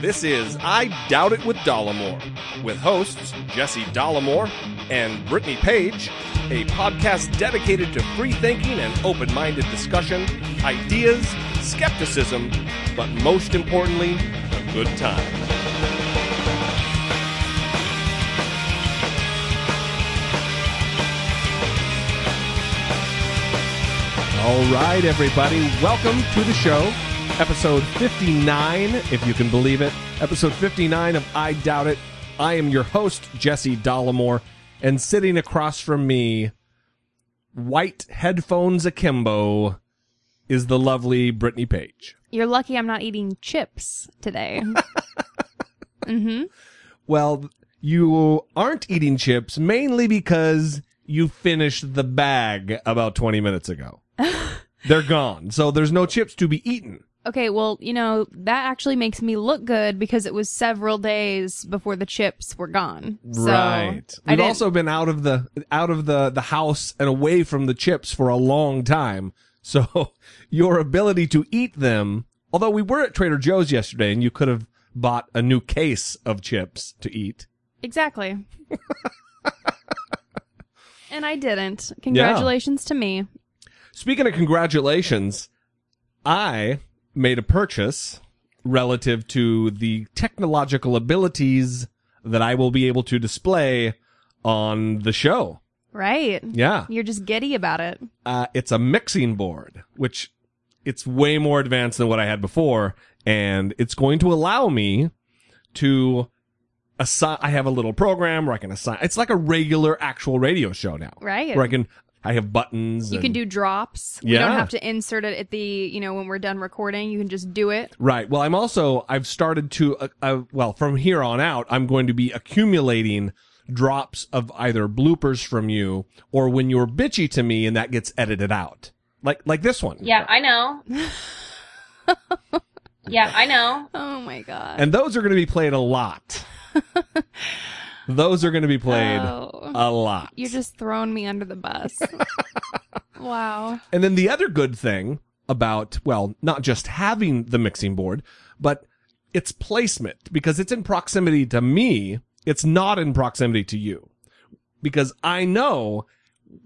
[0.00, 2.20] This is I Doubt It with Dollamore,
[2.64, 4.50] with hosts Jesse Dollamore
[4.90, 6.08] and Brittany Page,
[6.50, 10.26] a podcast dedicated to free thinking and open minded discussion,
[10.64, 11.24] ideas,
[11.60, 12.50] skepticism,
[12.96, 15.41] but most importantly, a good time.
[24.44, 26.92] All right, everybody, welcome to the show.
[27.38, 29.92] Episode 59, if you can believe it.
[30.20, 31.96] Episode 59 of I Doubt It.
[32.40, 34.40] I am your host, Jesse Dollamore,
[34.82, 36.50] and sitting across from me,
[37.54, 39.78] white headphones akimbo,
[40.48, 42.16] is the lovely Brittany Page.
[42.32, 44.60] You're lucky I'm not eating chips today.
[46.04, 46.46] mm-hmm.
[47.06, 47.48] Well,
[47.80, 54.01] you aren't eating chips mainly because you finished the bag about 20 minutes ago.
[54.86, 57.04] They're gone, so there's no chips to be eaten.
[57.24, 61.64] Okay, well, you know, that actually makes me look good because it was several days
[61.64, 63.20] before the chips were gone.
[63.30, 64.12] So right.
[64.26, 67.74] We've also been out of the out of the the house and away from the
[67.74, 69.32] chips for a long time.
[69.64, 70.14] So
[70.50, 74.48] your ability to eat them, although we were at Trader Joe's yesterday and you could
[74.48, 77.46] have bought a new case of chips to eat.
[77.80, 78.44] Exactly.
[81.12, 81.92] and I didn't.
[82.02, 83.28] Congratulations to me.
[83.92, 85.48] Speaking of congratulations,
[86.24, 86.80] I
[87.14, 88.20] made a purchase
[88.64, 91.86] relative to the technological abilities
[92.24, 93.94] that I will be able to display
[94.44, 95.60] on the show.
[95.92, 96.42] Right.
[96.42, 96.86] Yeah.
[96.88, 98.00] You're just giddy about it.
[98.24, 100.32] Uh, it's a mixing board, which
[100.84, 102.94] it's way more advanced than what I had before.
[103.26, 105.10] And it's going to allow me
[105.74, 106.30] to
[106.98, 110.38] assign, I have a little program where I can assign, it's like a regular actual
[110.38, 111.12] radio show now.
[111.20, 111.54] Right.
[111.54, 111.88] Where I can,
[112.24, 113.12] I have buttons.
[113.12, 114.20] You can do drops.
[114.22, 114.46] You Yeah.
[114.46, 117.10] don't have to insert it at the, you know, when we're done recording.
[117.10, 117.92] You can just do it.
[117.98, 118.28] Right.
[118.30, 122.06] Well, I'm also I've started to uh, uh, well from here on out I'm going
[122.06, 123.32] to be accumulating
[123.72, 128.12] drops of either bloopers from you or when you're bitchy to me and that gets
[128.16, 128.90] edited out.
[129.22, 129.98] Like like this one.
[130.00, 130.82] Yeah, I know.
[133.08, 133.88] yeah, I know.
[133.94, 134.80] Oh my god.
[134.80, 136.44] And those are going to be played a lot.
[138.08, 139.72] those are going to be played Oh.
[139.74, 140.32] a lot.
[140.36, 141.92] You're just throwing me under the bus.
[143.20, 143.80] wow.
[143.92, 148.22] And then the other good thing about, well, not just having the mixing board,
[148.60, 148.84] but
[149.34, 154.08] its placement, because it's in proximity to me, it's not in proximity to you.
[154.82, 156.06] Because I know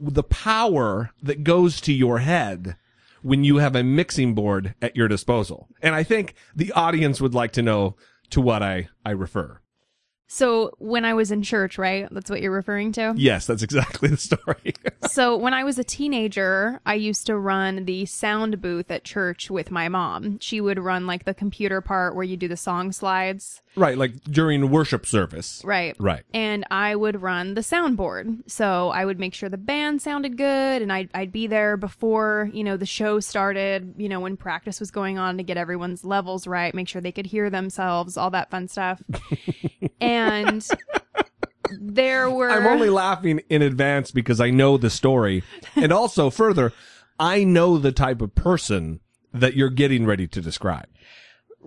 [0.00, 2.76] the power that goes to your head
[3.22, 5.69] when you have a mixing board at your disposal.
[5.82, 7.96] And I think the audience would like to know
[8.30, 9.60] to what I, I refer.
[10.28, 12.09] So when I was in church, right?
[12.10, 13.14] That's what you're referring to?
[13.16, 14.75] Yes, that's exactly the story.
[15.09, 19.50] So when I was a teenager, I used to run the sound booth at church
[19.50, 20.38] with my mom.
[20.41, 23.62] She would run like the computer part where you do the song slides.
[23.76, 25.62] Right, like during worship service.
[25.64, 25.97] Right.
[25.98, 26.25] Right.
[26.34, 28.50] And I would run the soundboard.
[28.50, 32.50] So I would make sure the band sounded good and I'd, I'd be there before,
[32.53, 36.04] you know, the show started, you know, when practice was going on to get everyone's
[36.04, 39.03] levels right, make sure they could hear themselves, all that fun stuff.
[40.00, 40.66] and
[41.81, 45.43] there were I'm only laughing in advance because I know the story.
[45.75, 46.72] And also further,
[47.19, 49.00] I know the type of person
[49.32, 50.87] that you're getting ready to describe.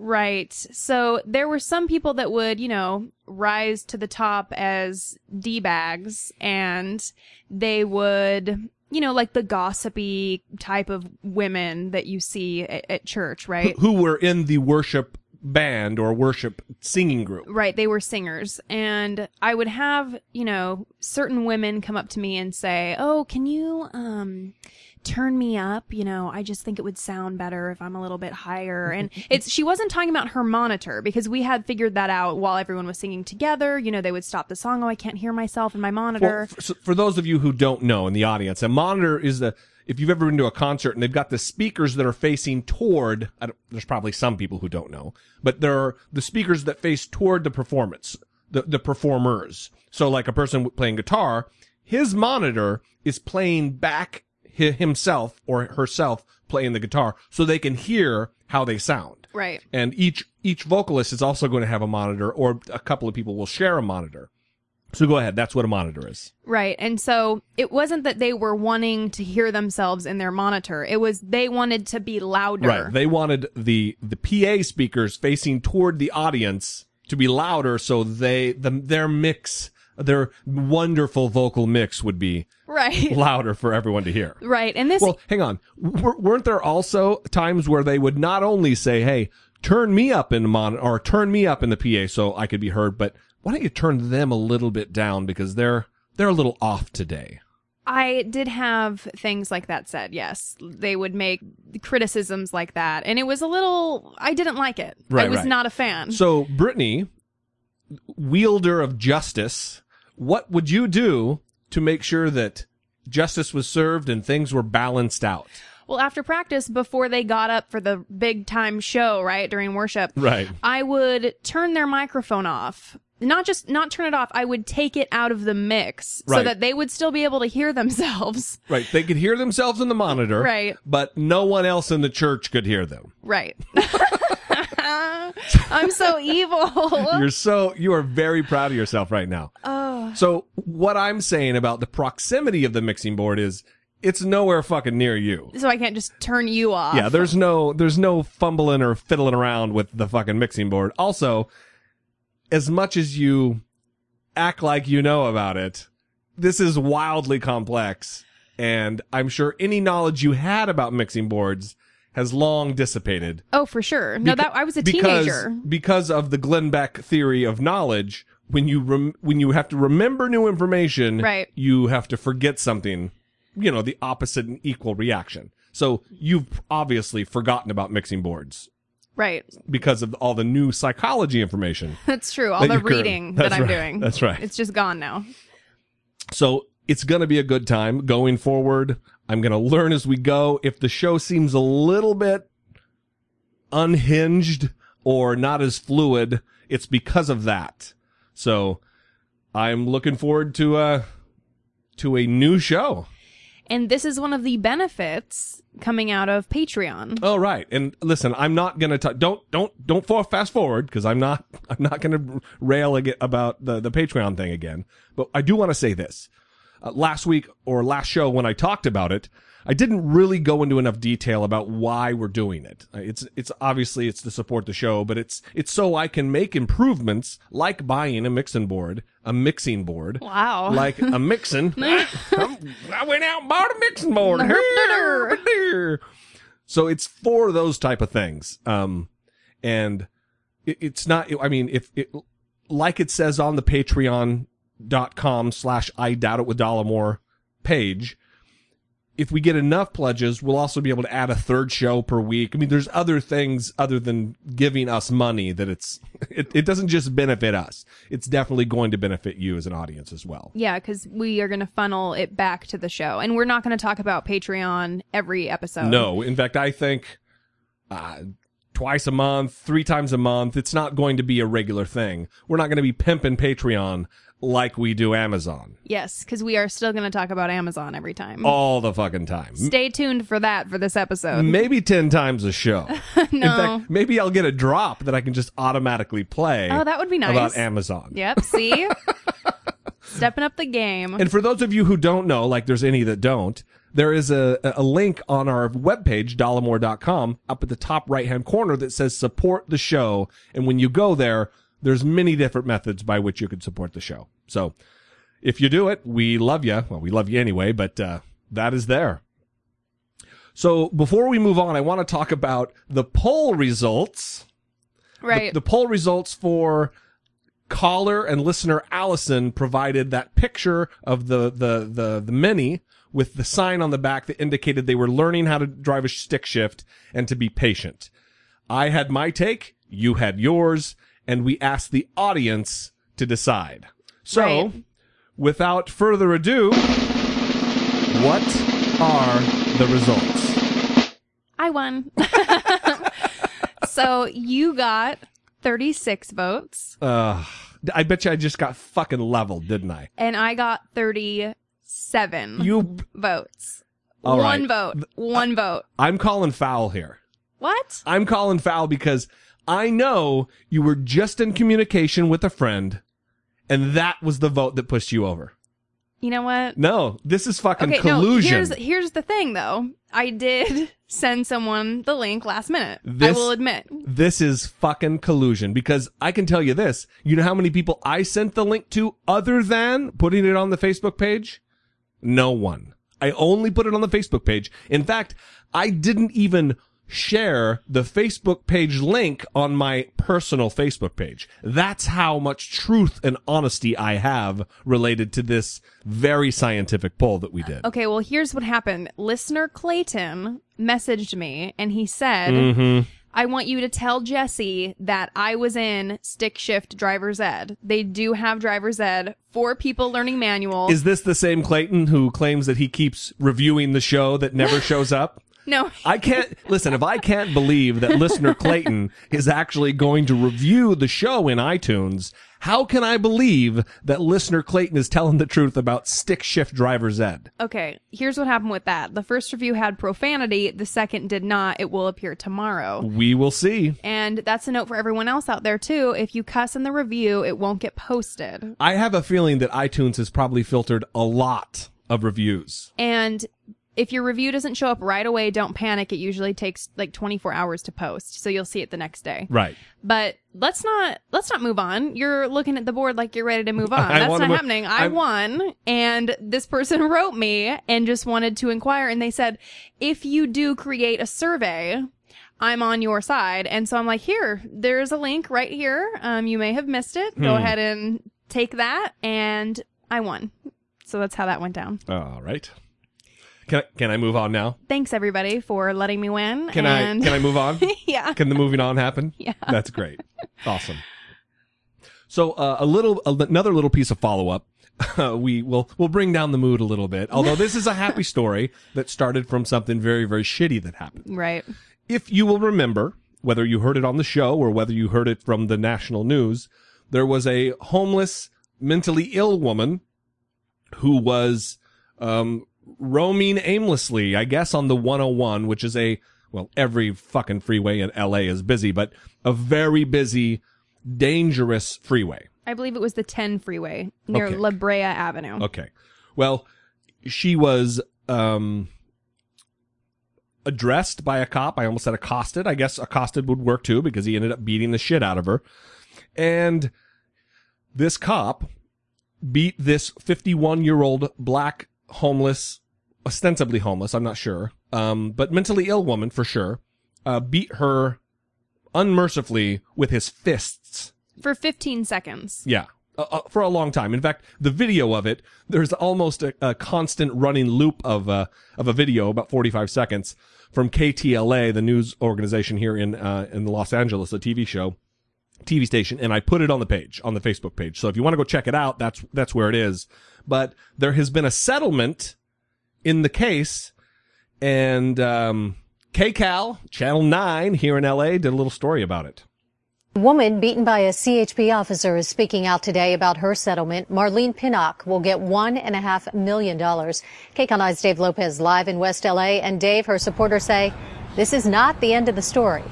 [0.02, 0.50] Right.
[0.52, 5.60] So there were some people that would, you know, rise to the top as D
[5.60, 7.12] bags and
[7.50, 13.04] they would, you know, like the gossipy type of women that you see at, at
[13.04, 13.78] church, right?
[13.78, 17.46] Who were in the worship band or worship singing group.
[17.48, 18.60] Right, they were singers.
[18.68, 23.24] And I would have, you know, certain women come up to me and say, "Oh,
[23.24, 24.54] can you um
[25.04, 25.84] turn me up?
[25.90, 28.90] You know, I just think it would sound better if I'm a little bit higher."
[28.90, 32.56] And it's she wasn't talking about her monitor because we had figured that out while
[32.56, 33.78] everyone was singing together.
[33.78, 36.48] You know, they would stop the song, "Oh, I can't hear myself in my monitor."
[36.50, 39.40] Well, for, for those of you who don't know in the audience, a monitor is
[39.40, 39.54] the
[39.90, 42.62] if you've ever been to a concert and they've got the speakers that are facing
[42.62, 46.62] toward, I don't, there's probably some people who don't know, but there are the speakers
[46.62, 48.16] that face toward the performance,
[48.48, 49.70] the, the performers.
[49.90, 51.48] So like a person playing guitar,
[51.82, 54.22] his monitor is playing back
[54.54, 59.28] himself or herself playing the guitar so they can hear how they sound.
[59.32, 59.62] right.
[59.72, 63.14] And each, each vocalist is also going to have a monitor or a couple of
[63.14, 64.30] people will share a monitor.
[64.92, 65.36] So go ahead.
[65.36, 66.32] That's what a monitor is.
[66.44, 66.74] Right.
[66.78, 70.84] And so it wasn't that they were wanting to hear themselves in their monitor.
[70.84, 72.68] It was they wanted to be louder.
[72.68, 72.92] Right.
[72.92, 78.52] They wanted the the PA speakers facing toward the audience to be louder so they
[78.52, 79.70] the their mix
[80.04, 83.12] their wonderful vocal mix would be Right.
[83.16, 84.36] louder for everyone to hear.
[84.40, 84.74] Right.
[84.76, 85.58] And this Well, hang on.
[85.82, 89.30] W- weren't there also times where they would not only say, "Hey,
[89.62, 92.46] turn me up in the mon or turn me up in the PA so I
[92.46, 95.86] could be heard," but why don't you turn them a little bit down because they're
[96.16, 97.40] they're a little off today.
[97.86, 100.12] I did have things like that said.
[100.14, 101.40] Yes, they would make
[101.82, 104.14] criticisms like that, and it was a little.
[104.18, 104.96] I didn't like it.
[105.08, 105.46] Right, I was right.
[105.48, 106.12] not a fan.
[106.12, 107.08] So, Brittany,
[108.16, 109.82] wielder of justice,
[110.20, 111.40] what would you do
[111.70, 112.66] to make sure that
[113.08, 115.48] justice was served and things were balanced out?
[115.88, 120.12] well, after practice, before they got up for the big time show, right during worship,
[120.14, 120.46] Right.
[120.62, 122.96] I would turn their microphone off.
[123.18, 124.28] Not just not turn it off.
[124.32, 127.40] I would take it out of the mix so that they would still be able
[127.40, 128.58] to hear themselves.
[128.68, 128.86] Right.
[128.92, 130.40] They could hear themselves in the monitor.
[130.40, 130.76] Right.
[130.86, 133.12] But no one else in the church could hear them.
[133.22, 133.56] Right.
[135.70, 136.70] I'm so evil.
[137.18, 139.52] You're so you are very proud of yourself right now.
[139.64, 140.12] oh.
[140.14, 143.62] So what I'm saying about the proximity of the mixing board is
[144.02, 145.50] it's nowhere fucking near you.
[145.56, 146.94] So I can't just turn you off.
[146.94, 150.92] Yeah, there's no there's no fumbling or fiddling around with the fucking mixing board.
[150.98, 151.48] Also,
[152.50, 153.60] as much as you
[154.36, 155.88] act like you know about it,
[156.36, 158.24] this is wildly complex
[158.60, 161.76] and I'm sure any knowledge you had about mixing boards
[162.12, 163.42] has long dissipated.
[163.52, 164.18] Oh, for sure.
[164.18, 165.50] No, Beca- that I was a because, teenager.
[165.68, 169.76] Because of the Glenn Beck theory of knowledge, when you rem- when you have to
[169.76, 171.48] remember new information, Right.
[171.54, 173.12] you have to forget something,
[173.56, 175.52] you know, the opposite and equal reaction.
[175.72, 178.68] So you've obviously forgotten about mixing boards
[179.14, 179.44] Right.
[179.70, 181.96] because of all the new psychology information.
[182.06, 182.52] That's true.
[182.52, 183.68] All that the reading that I'm right.
[183.68, 184.00] doing.
[184.00, 184.40] That's right.
[184.42, 185.24] It's just gone now.
[186.32, 188.98] So it's going to be a good time going forward.
[189.30, 190.58] I'm going to learn as we go.
[190.64, 192.50] If the show seems a little bit
[193.70, 194.70] unhinged
[195.04, 197.94] or not as fluid, it's because of that.
[198.34, 198.80] So
[199.54, 201.02] I'm looking forward to uh
[201.98, 203.06] to a new show.
[203.68, 207.20] And this is one of the benefits coming out of Patreon.
[207.22, 207.68] Oh right.
[207.70, 211.20] And listen, I'm not going to talk don't don't don't for fast forward because I'm
[211.20, 214.86] not I'm not going to rail about the the Patreon thing again.
[215.14, 216.28] But I do want to say this.
[216.82, 219.28] Uh, last week or last show when I talked about it,
[219.66, 222.86] I didn't really go into enough detail about why we're doing it.
[222.94, 226.32] Uh, It's it's obviously it's to support the show, but it's it's so I can
[226.32, 230.18] make improvements like buying a mixing board, a mixing board.
[230.22, 230.72] Wow.
[230.72, 231.74] Like a mixing.
[231.78, 234.40] I went out and bought a mixing board.
[236.66, 238.60] So it's for those type of things.
[238.64, 239.08] Um,
[239.62, 240.06] and
[240.64, 242.10] it, it's not, I mean, if it,
[242.68, 243.62] like it says on the
[244.80, 247.18] patreon.com slash I doubt it with Dollamore
[247.62, 248.16] page,
[249.16, 252.18] if we get enough pledges, we'll also be able to add a third show per
[252.18, 252.54] week.
[252.54, 256.88] I mean, there's other things other than giving us money that it's, it, it doesn't
[256.88, 257.84] just benefit us.
[258.08, 260.52] It's definitely going to benefit you as an audience as well.
[260.54, 263.18] yeah, because we are going to funnel it back to the show.
[263.18, 265.88] And we're not going to talk about Patreon every episode.
[265.88, 267.18] No, in fact, I think
[267.90, 268.20] uh,
[268.72, 270.56] twice a month, three times a month.
[270.56, 272.28] It's not going to be a regular thing.
[272.48, 274.06] We're not going to be pimping Patreon
[274.40, 278.14] like we do Amazon Yes, because we are still going to talk about Amazon every
[278.14, 278.46] time.
[278.46, 279.56] all the fucking time.
[279.56, 281.42] Stay tuned for that for this episode.
[281.42, 282.86] Maybe 10 times a show.
[283.16, 283.24] no.
[283.32, 287.00] In fact, maybe I'll get a drop that I can just automatically play oh, that
[287.00, 287.32] would be nice.
[287.32, 288.12] about Amazon.
[288.14, 288.88] Yep, see?
[290.00, 291.14] Stepping up the game.
[291.14, 293.60] And for those of you who don't know, like there's any that don't,
[293.92, 298.44] there is a, a link on our webpage, dollamore.com, up at the top right hand
[298.44, 300.28] corner that says support the show.
[300.54, 301.50] And when you go there,
[301.82, 304.28] there's many different methods by which you can support the show.
[304.46, 304.74] So
[305.42, 306.84] if you do it, we love you.
[306.88, 308.20] Well, we love you anyway, but, uh,
[308.50, 309.22] that is there.
[310.54, 314.46] So before we move on, I want to talk about the poll results
[315.22, 315.52] right.
[315.52, 316.92] the poll results for
[317.68, 322.82] caller and listener Allison provided that picture of the, the, the, the mini
[323.12, 326.08] with the sign on the back that indicated they were learning how to drive a
[326.08, 326.84] stick shift
[327.14, 328.10] and to be patient.
[328.68, 330.94] I had my take, you had yours,
[331.26, 333.86] and we ask the audience to decide.
[334.24, 334.84] So, Right.
[335.36, 336.70] without further ado,
[338.24, 338.42] what
[339.00, 339.40] are
[339.78, 340.50] the results?
[341.58, 342.10] I won.
[343.86, 345.18] so you got
[345.62, 347.44] 36 votes, Uh,
[347.94, 350.08] I bet you I just got fucking leveled, didn't I?
[350.16, 353.84] and I got 37 You, votes.
[354.24, 354.68] All One right.
[354.68, 355.04] vote.
[355.16, 355.84] One vote.
[355.98, 357.18] I'm calling foul here.
[357.58, 358.02] What?
[358.06, 359.28] I'm calling foul because
[359.68, 363.00] I know you were just in communication with a friend
[363.68, 365.52] and that was the vote that pushed you over.
[366.20, 366.76] You know what?
[366.76, 368.50] No, this is fucking Okay, collusion.
[368.50, 368.56] no.
[368.58, 369.88] Here's here's the thing, though.
[370.12, 373.00] I did send someone the link last minute.
[373.06, 373.86] I This- will admit.
[373.90, 377.06] This is fucking collusion because I can tell you this.
[377.24, 380.68] You know how many people I sent the link to other than putting it on
[380.68, 381.62] the Facebook page?
[382.20, 382.92] No one.
[383.22, 384.70] I only put it on the Facebook page.
[384.90, 385.34] In fact,
[385.72, 386.76] I didn't even
[387.10, 391.48] share the Facebook page link on my personal Facebook page.
[391.62, 397.52] That's how much truth and honesty I have related to this very scientific poll that
[397.52, 397.84] we did.
[397.84, 399.10] Okay, well, here's what happened.
[399.16, 403.08] Listener Clayton messaged me and he said, Mm-hmm.
[403.32, 407.76] I want you to tell Jesse that I was in Stick Shift Driver's Ed.
[407.82, 410.90] They do have Driver's Ed for people learning manual.
[410.90, 414.80] Is this the same Clayton who claims that he keeps reviewing the show that never
[414.80, 415.40] shows up?
[415.70, 416.92] No, I can't listen.
[416.92, 421.58] If I can't believe that listener Clayton is actually going to review the show in
[421.58, 426.74] iTunes, how can I believe that listener Clayton is telling the truth about stick shift
[426.74, 427.50] driver's ed?
[427.58, 429.14] Okay, here's what happened with that.
[429.14, 431.80] The first review had profanity, the second did not.
[431.80, 433.00] It will appear tomorrow.
[433.02, 433.98] We will see.
[434.04, 436.14] And that's a note for everyone else out there too.
[436.16, 438.76] If you cuss in the review, it won't get posted.
[438.78, 442.92] I have a feeling that iTunes has probably filtered a lot of reviews.
[442.98, 443.46] And
[444.00, 446.12] if your review doesn't show up right away, don't panic.
[446.12, 449.46] It usually takes like 24 hours to post, so you'll see it the next day.
[449.50, 449.76] Right.
[450.02, 452.16] But let's not let's not move on.
[452.16, 454.00] You're looking at the board like you're ready to move on.
[454.10, 454.86] I That's not happening.
[454.86, 459.30] I I'm- won, and this person wrote me and just wanted to inquire, and they
[459.30, 459.58] said
[460.00, 462.02] if you do create a survey.
[462.62, 463.66] I'm on your side.
[463.66, 466.06] And so I'm like, here, there's a link right here.
[466.20, 467.34] Um, you may have missed it.
[467.40, 467.62] Go Hmm.
[467.62, 469.14] ahead and take that.
[469.22, 469.80] And
[470.10, 470.50] I won.
[471.06, 472.00] So that's how that went down.
[472.06, 472.70] All right.
[473.70, 474.78] Can I, can I move on now?
[474.88, 476.70] Thanks everybody for letting me win.
[476.70, 477.78] Can and I can I move on?
[478.04, 478.32] yeah.
[478.32, 479.32] Can the moving on happen?
[479.38, 479.52] Yeah.
[479.68, 480.20] That's great.
[480.66, 480.96] Awesome.
[482.26, 484.66] So uh, a little another little piece of follow up.
[485.16, 487.30] Uh, we will we'll bring down the mood a little bit.
[487.30, 491.36] Although this is a happy story that started from something very very shitty that happened.
[491.36, 491.64] Right.
[492.08, 495.28] If you will remember, whether you heard it on the show or whether you heard
[495.28, 496.68] it from the national news,
[497.08, 498.50] there was a homeless,
[498.80, 500.00] mentally ill woman
[500.96, 501.78] who was
[502.18, 502.66] um,
[502.98, 506.20] roaming aimlessly, I guess, on the 101, which is a,
[506.52, 509.12] well, every fucking freeway in LA is busy, but
[509.44, 510.62] a very busy,
[511.16, 512.48] dangerous freeway.
[512.66, 514.56] I believe it was the 10 freeway near Okay.
[514.56, 515.62] La Brea Avenue.
[515.64, 515.90] Okay.
[516.36, 516.66] Well,
[517.26, 518.88] she was um
[520.64, 521.78] addressed by a cop.
[521.78, 522.66] I almost said accosted.
[522.66, 525.46] I guess accosted would work too because he ended up beating the shit out of
[525.46, 525.62] her.
[526.36, 526.90] And
[527.94, 528.70] this cop
[529.50, 532.79] beat this 51-year-old black homeless
[533.26, 534.72] ostensibly homeless, I'm not sure.
[534.92, 536.80] Um but mentally ill woman for sure.
[537.24, 538.18] Uh beat her
[538.94, 541.12] unmercifully with his fists.
[541.40, 542.62] For 15 seconds.
[542.66, 542.86] Yeah.
[543.18, 544.14] Uh, uh, for a long time.
[544.14, 548.46] In fact, the video of it, there's almost a, a constant running loop of uh,
[548.78, 550.36] of a video about 45 seconds
[550.72, 554.96] from KTLA, the news organization here in uh, in Los Angeles, a TV show,
[555.64, 557.98] TV station, and I put it on the page on the Facebook page.
[557.98, 560.06] So if you want to go check it out, that's that's where it is.
[560.46, 562.36] But there has been a settlement
[563.04, 563.92] in the case,
[564.60, 565.76] and um,
[566.12, 569.44] KCAL Channel Nine here in LA did a little story about it.
[570.16, 574.10] A woman beaten by a CHP officer is speaking out today about her settlement.
[574.10, 577.22] Marlene Pinnock will get one and a half million dollars.
[577.54, 579.60] KCAL9's Dave Lopez live in West LA.
[579.62, 580.92] And Dave, her supporters say
[581.36, 582.82] this is not the end of the story.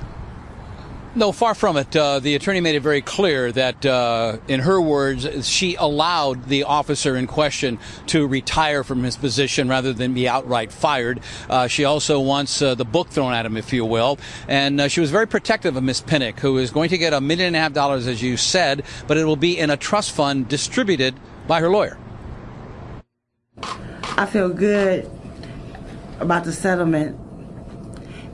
[1.18, 1.96] No, far from it.
[1.96, 6.62] Uh, the attorney made it very clear that, uh, in her words, she allowed the
[6.62, 11.18] officer in question to retire from his position rather than be outright fired.
[11.50, 14.16] Uh, she also wants uh, the book thrown at him, if you will.
[14.46, 17.20] And uh, she was very protective of Miss Pinnock, who is going to get a
[17.20, 20.12] million and a half dollars, as you said, but it will be in a trust
[20.12, 21.16] fund distributed
[21.48, 21.98] by her lawyer.
[24.16, 25.10] I feel good
[26.20, 27.18] about the settlement,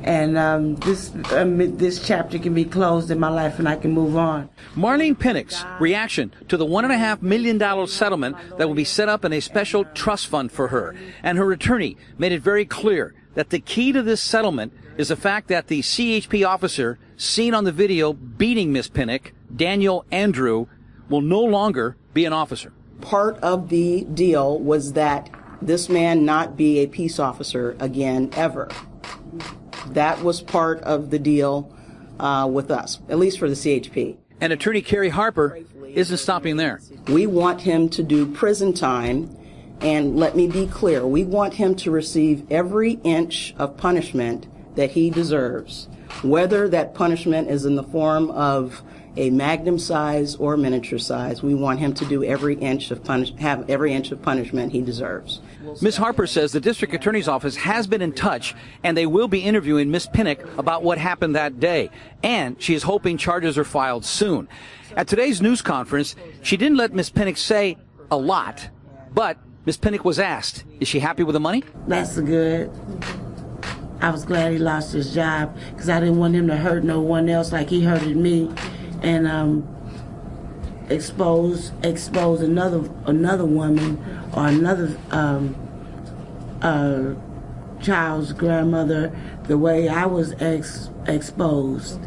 [0.05, 3.91] and um, this um, this chapter can be closed in my life, and I can
[3.91, 4.51] move on.
[4.77, 9.41] Marlene Pinnock's reaction to the $1.5 million settlement that will be set up in a
[9.41, 10.95] special trust fund for her.
[11.23, 15.17] And her attorney made it very clear that the key to this settlement is the
[15.17, 20.67] fact that the CHP officer seen on the video beating Miss Pinnock, Daniel Andrew,
[21.09, 22.73] will no longer be an officer.
[23.01, 25.31] part of the deal was that
[25.63, 28.69] this man not be a peace officer again ever.
[29.89, 31.75] That was part of the deal
[32.19, 34.17] uh, with us, at least for the CHP.
[34.41, 36.81] And attorney Caree Harper isn't stopping there.
[37.09, 39.37] We want him to do prison time,
[39.81, 44.93] and let me be clear, we want him to receive every inch of punishment that
[44.93, 45.89] he deserves,
[46.23, 48.83] whether that punishment is in the form of
[49.17, 51.43] a magnum size or miniature size.
[51.43, 54.81] We want him to do every inch of punish, have every inch of punishment he
[54.81, 55.41] deserves.
[55.81, 55.97] Ms.
[55.97, 59.91] Harper says the district attorney's office has been in touch and they will be interviewing
[59.91, 60.09] Ms.
[60.13, 61.91] Pinnock about what happened that day.
[62.23, 64.49] And she is hoping charges are filed soon.
[64.97, 67.11] At today's news conference, she didn't let Ms.
[67.11, 67.79] Pinnock say
[68.11, 68.69] a lot,
[69.13, 69.79] but Ms.
[69.79, 71.65] Pinnock was asked, is she happy with the money?
[71.89, 72.71] That's good.
[74.01, 77.01] I was glad he lost his job because I didn't want him to hurt no
[77.01, 78.51] one else like he hurted me,
[79.01, 79.74] and um,
[80.91, 84.03] expose expose another another woman
[84.35, 85.55] or another um,
[86.63, 87.15] uh,
[87.83, 92.01] child's grandmother the way I was ex- exposed.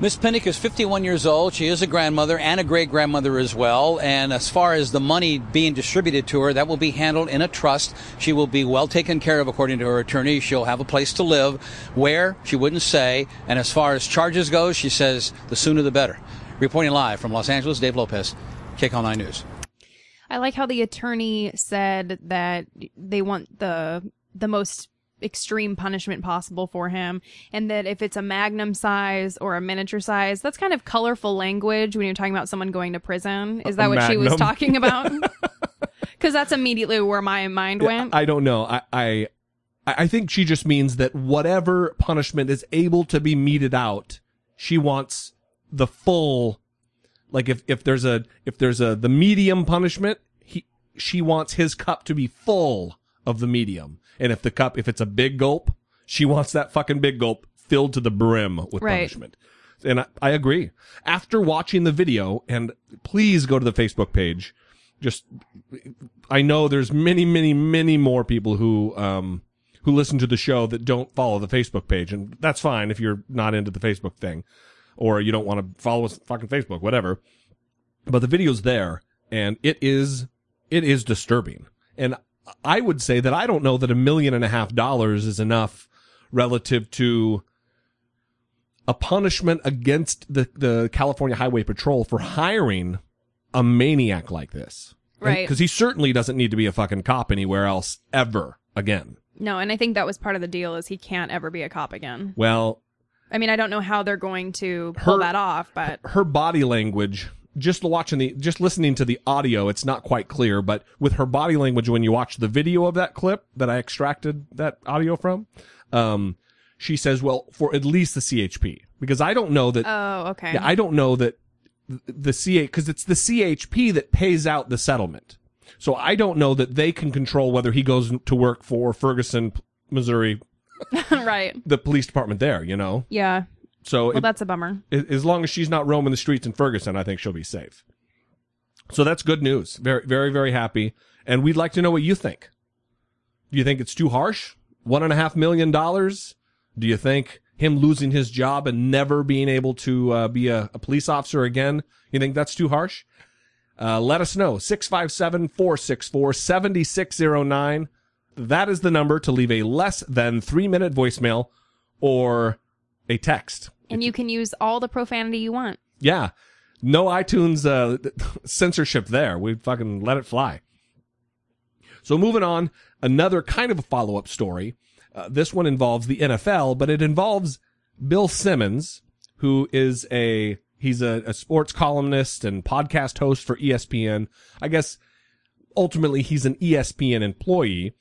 [0.00, 1.54] Miss Pinnock is 51 years old.
[1.54, 4.00] She is a grandmother and a great grandmother as well.
[4.00, 7.40] And as far as the money being distributed to her, that will be handled in
[7.40, 7.94] a trust.
[8.18, 10.40] She will be well taken care of, according to her attorney.
[10.40, 11.62] She'll have a place to live.
[11.94, 12.36] Where?
[12.42, 13.28] She wouldn't say.
[13.46, 16.18] And as far as charges go, she says the sooner the better.
[16.60, 18.34] Reporting live from Los Angeles, Dave Lopez,
[18.76, 19.44] KCAL 9 News.
[20.30, 24.88] I like how the attorney said that they want the the most
[25.22, 30.00] extreme punishment possible for him and that if it's a magnum size or a miniature
[30.00, 33.76] size that's kind of colorful language when you're talking about someone going to prison is
[33.76, 35.10] that A what she was talking about
[36.00, 38.64] because that's immediately where my mind went I don't know.
[38.64, 39.28] I, I
[39.86, 44.20] I think she just means that whatever punishment is able to be meted out,
[44.56, 45.33] she wants
[45.76, 46.60] the full.
[47.30, 50.66] Like if if there's a if there's a the medium punishment, he
[50.96, 54.86] she wants his cup to be full of the medium, and if the cup if
[54.88, 55.70] it's a big gulp,
[56.06, 58.98] she wants that fucking big gulp filled to the brim with Right.
[58.98, 59.36] punishment.
[59.82, 60.70] And I, I agree.
[61.04, 64.54] After watching the video, and please go to the Facebook page.
[65.00, 65.24] Just
[66.30, 69.42] I know there's many, many, many more people who um
[69.82, 73.00] who listen to the show that don't follow the Facebook page, and that's fine if
[73.00, 74.44] you're not into the Facebook thing,
[74.96, 77.20] or you don't want to follow us fucking Facebook, whatever.
[78.06, 80.26] But the video's there, and it is
[80.70, 82.16] it is disturbing, and
[82.64, 85.40] I would say that I don't know that a million and a half dollars is
[85.40, 85.88] enough
[86.32, 87.42] relative to
[88.86, 92.98] a punishment against the the California Highway Patrol for hiring
[93.54, 94.94] a maniac like this.
[95.20, 95.44] Right.
[95.44, 99.16] Because he certainly doesn't need to be a fucking cop anywhere else ever again.
[99.38, 101.62] no and i think that was part of the deal is he can't ever be
[101.62, 102.82] a cop again Well,
[103.34, 106.24] i mean i don't know how they're going to pull Her- that off but her
[106.24, 110.82] body language, just watching the, just listening to the audio, it's not quite clear, but
[110.98, 114.46] with her body language, when you watch the video of that clip that I extracted
[114.52, 115.46] that audio from,
[115.92, 116.36] um,
[116.76, 120.54] she says, well, for at least the CHP, because I don't know that, oh okay
[120.54, 121.38] yeah, I don't know that
[121.88, 125.38] the CH, because it's the CHP that pays out the settlement.
[125.78, 129.52] So I don't know that they can control whether he goes to work for Ferguson,
[129.90, 130.40] Missouri,
[131.10, 133.04] right the police department there, you know?
[133.08, 133.44] yeah
[133.84, 136.46] So well it- that's a bummer a- as long as she's not roaming the streets
[136.46, 137.84] in Ferguson, I think she'll be safe.
[138.92, 139.76] So that's good news.
[139.76, 140.92] Very, very, very happy.
[141.26, 142.50] And we'd like to know what you think.
[143.50, 144.56] Do you think it's too harsh?
[144.82, 146.34] One and a half million dollars?
[146.78, 150.68] Do you think him losing his job and never being able to uh, be a,
[150.74, 151.82] a police officer again?
[152.12, 153.04] You think that's too harsh?
[153.80, 154.58] Uh, let us know.
[154.58, 157.88] 657 464 7609.
[158.36, 161.46] That is the number to leave a less than three minute voicemail
[162.00, 162.58] or
[163.08, 163.70] a text.
[163.90, 166.30] and you can use all the profanity you want Yeah.
[166.82, 167.98] No iTunes uh,
[168.44, 169.38] censorship there.
[169.38, 170.60] We fucking let it fly.
[172.02, 172.70] So moving on,
[173.02, 174.74] another kind of a follow up story.
[175.14, 177.58] Uh, this one involves the NFL, but it involves
[178.06, 179.00] Bill Simmons,
[179.36, 184.26] who is a he's a, a sports columnist and podcast host for ESPN.
[184.60, 184.98] I guess
[185.76, 187.94] ultimately he's an ESPN employee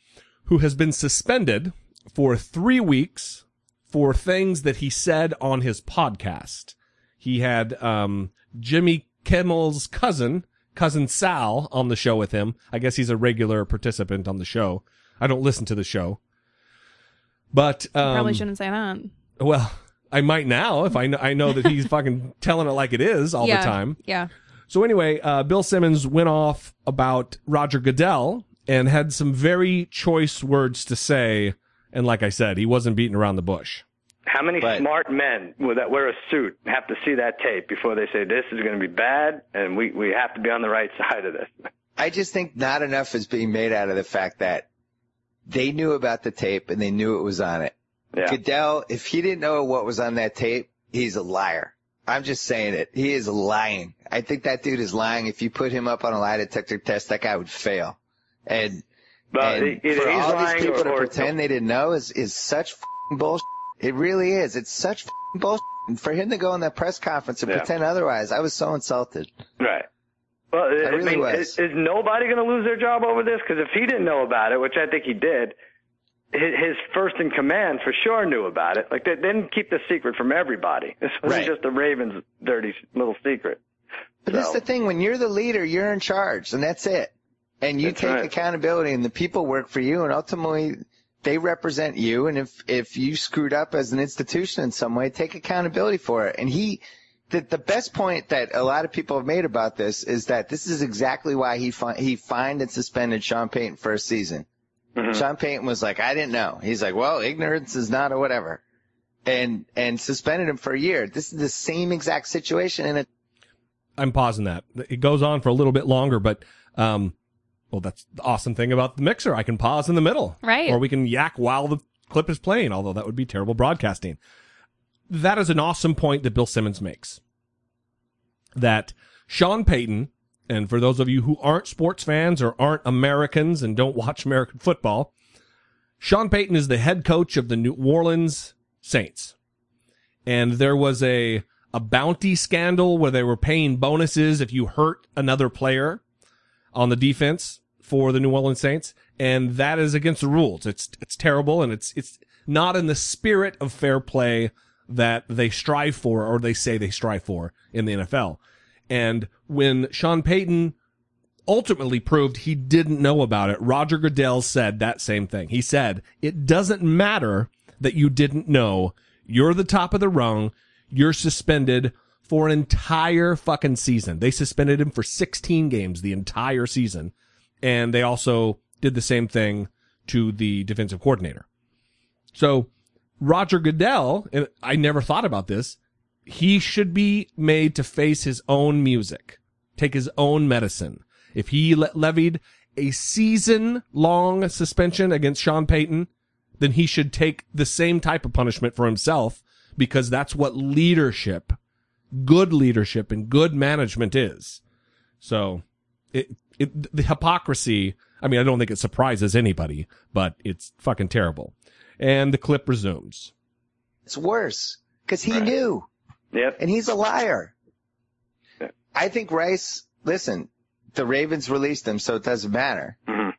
[0.45, 1.73] who has been suspended
[2.13, 3.45] for three weeks
[3.86, 6.75] for things that he said on his podcast.
[7.17, 12.56] He had um, Jimmy Kimmel's cousin, cousin Sal, on the show with him.
[12.71, 14.84] I guess he's a regular participant on the show.
[15.21, 16.19] I don't listen to the show,
[17.53, 18.97] but um, probably shouldn't say that
[19.39, 19.71] well,
[20.12, 23.01] I might now if I know, I know that he's fucking telling it like it
[23.01, 23.97] is all yeah the time.
[24.06, 24.27] yeah
[24.67, 30.43] So anyway, uh, Bill Simmons went off about Roger Goodell and had some very choice
[30.43, 31.54] words to say.
[31.91, 33.84] And like I said, he wasn't beating around the bush.
[34.26, 34.80] How many Right.
[34.80, 38.23] smart men with that wear a suit have to see that tape before they say
[38.23, 40.89] this is going to be bad and we, we have to be on the right
[40.97, 41.47] side of this?
[41.97, 44.69] I just think not enough is being made out of the fact that
[45.45, 47.76] they knew about the tape and they knew it was on it.
[48.15, 48.30] Yeah.
[48.30, 51.73] Goodell, if he didn't know what was on that tape, he's a liar.
[52.08, 52.89] I'm just saying it.
[52.93, 53.93] He is lying.
[54.12, 55.28] I think that dude is lying.
[55.28, 57.97] If you put him up on a lie detector test, that guy would fail.
[58.45, 58.84] And,
[59.34, 62.34] Well, and for all these people or, to or pretend they didn't know is, is
[62.34, 63.43] such f***ing bullshit.
[63.79, 64.56] It really is.
[64.56, 65.62] It's such bullshit.
[65.89, 67.58] And for him to go in that press conference and Yeah.
[67.58, 69.29] pretend otherwise, I was so insulted.
[69.60, 69.86] Right.
[70.51, 71.39] Well, I, really mean, was.
[71.49, 73.39] is, is nobody going to lose their job over this?
[73.45, 75.56] Because if he didn't know about it, which I think he did,
[76.32, 78.88] his, his first in command for sure knew about it.
[78.91, 80.95] Like they, didn't keep the secret from everybody.
[81.01, 81.47] This wasn't Right.
[81.47, 83.60] just the Ravens' dirty little secret.
[84.25, 84.86] But this is the thing.
[84.86, 87.12] When you're the leader, you're in charge, and that's it.
[87.62, 88.26] And you That's take right.
[88.26, 90.76] accountability, and the people work for you, and ultimately
[91.24, 92.28] they represent you.
[92.28, 96.28] And if if you screwed up as an institution in some way, take accountability for
[96.28, 96.36] it.
[96.38, 96.82] And he,
[97.30, 100.50] the the best point that a lot of people have made about this is that
[100.50, 104.46] this is exactly why he fi- he fined and suspended Sean Payton for a season.
[104.98, 105.16] Mhm.
[105.16, 106.60] Sean Payton was like, I didn't know.
[106.62, 108.62] He's like, well, ignorance is not a whatever.
[109.26, 111.08] And, and suspended him for a year.
[111.08, 112.86] This is the same exact situation.
[112.86, 113.08] And it,
[113.98, 114.66] I'm pausing that.
[114.89, 116.44] It goes on for a little bit longer, but
[116.76, 117.13] um,
[117.74, 119.34] well, that's the awesome thing about the mixer.
[119.34, 120.70] I can pause in the middle, Right.
[120.70, 122.72] Or we can yak while the clip is playing.
[122.72, 124.20] Although that would be terrible broadcasting.
[125.10, 127.20] That is an awesome point that Bill Simmons makes.
[128.56, 128.94] That
[129.26, 130.10] Sean Payton,
[130.48, 134.24] and for those of you who aren't sports fans or aren't Americans and don't watch
[134.24, 135.12] American football,
[135.98, 139.36] Sean Payton is the head coach of the New Orleans Saints.
[140.28, 145.08] And there was a a bounty scandal where they were paying bonuses if you hurt
[145.16, 146.04] another player
[146.72, 150.65] on the defense for the New Orleans Saints, and that is against the rules.
[150.65, 152.17] It's it's terrible, and it's it's
[152.48, 154.52] not in the spirit of fair play
[154.89, 158.38] that they strive for or they say they strive for in the NFL.
[158.89, 160.74] And when Sean Payton
[161.48, 165.50] ultimately proved he didn't know about it, Roger Goodell said that same thing.
[165.50, 168.93] He said, it doesn't matter that you didn't know.
[169.26, 170.52] You're the top of the rung.
[170.89, 174.19] You're suspended for an entire fucking season.
[174.19, 177.13] They suspended him for 16 games the entire season.
[177.63, 179.69] And they also did the same thing
[180.08, 181.47] to the defensive coordinator.
[182.34, 182.67] So
[183.19, 185.78] Roger Goodell, and I never thought about this,
[186.26, 189.39] he should be made to face his own music,
[189.78, 191.04] take his own medicine.
[191.34, 192.41] If he le- levied
[192.76, 196.08] a season long suspension against Sean Payton,
[196.60, 199.41] then he should take the same type of punishment for himself
[199.78, 201.54] because that's what leadership,
[202.26, 204.62] good leadership and good management is.
[205.19, 205.63] So
[206.12, 211.10] it, it, the hypocrisy, I mean, I don't think it surprises anybody, but it's fucking
[211.10, 211.54] terrible.
[212.00, 213.34] And the clip resumes.
[214.06, 215.44] it's worse because he Right.
[215.44, 215.86] knew.
[216.34, 216.58] Yep.
[216.62, 217.54] and he's a liar.
[218.60, 218.70] Yeah.
[218.96, 220.50] I think Rice, listen,
[220.96, 222.98] the Ravens released him, so it doesn't matter.
[223.08, 223.34] Mhm.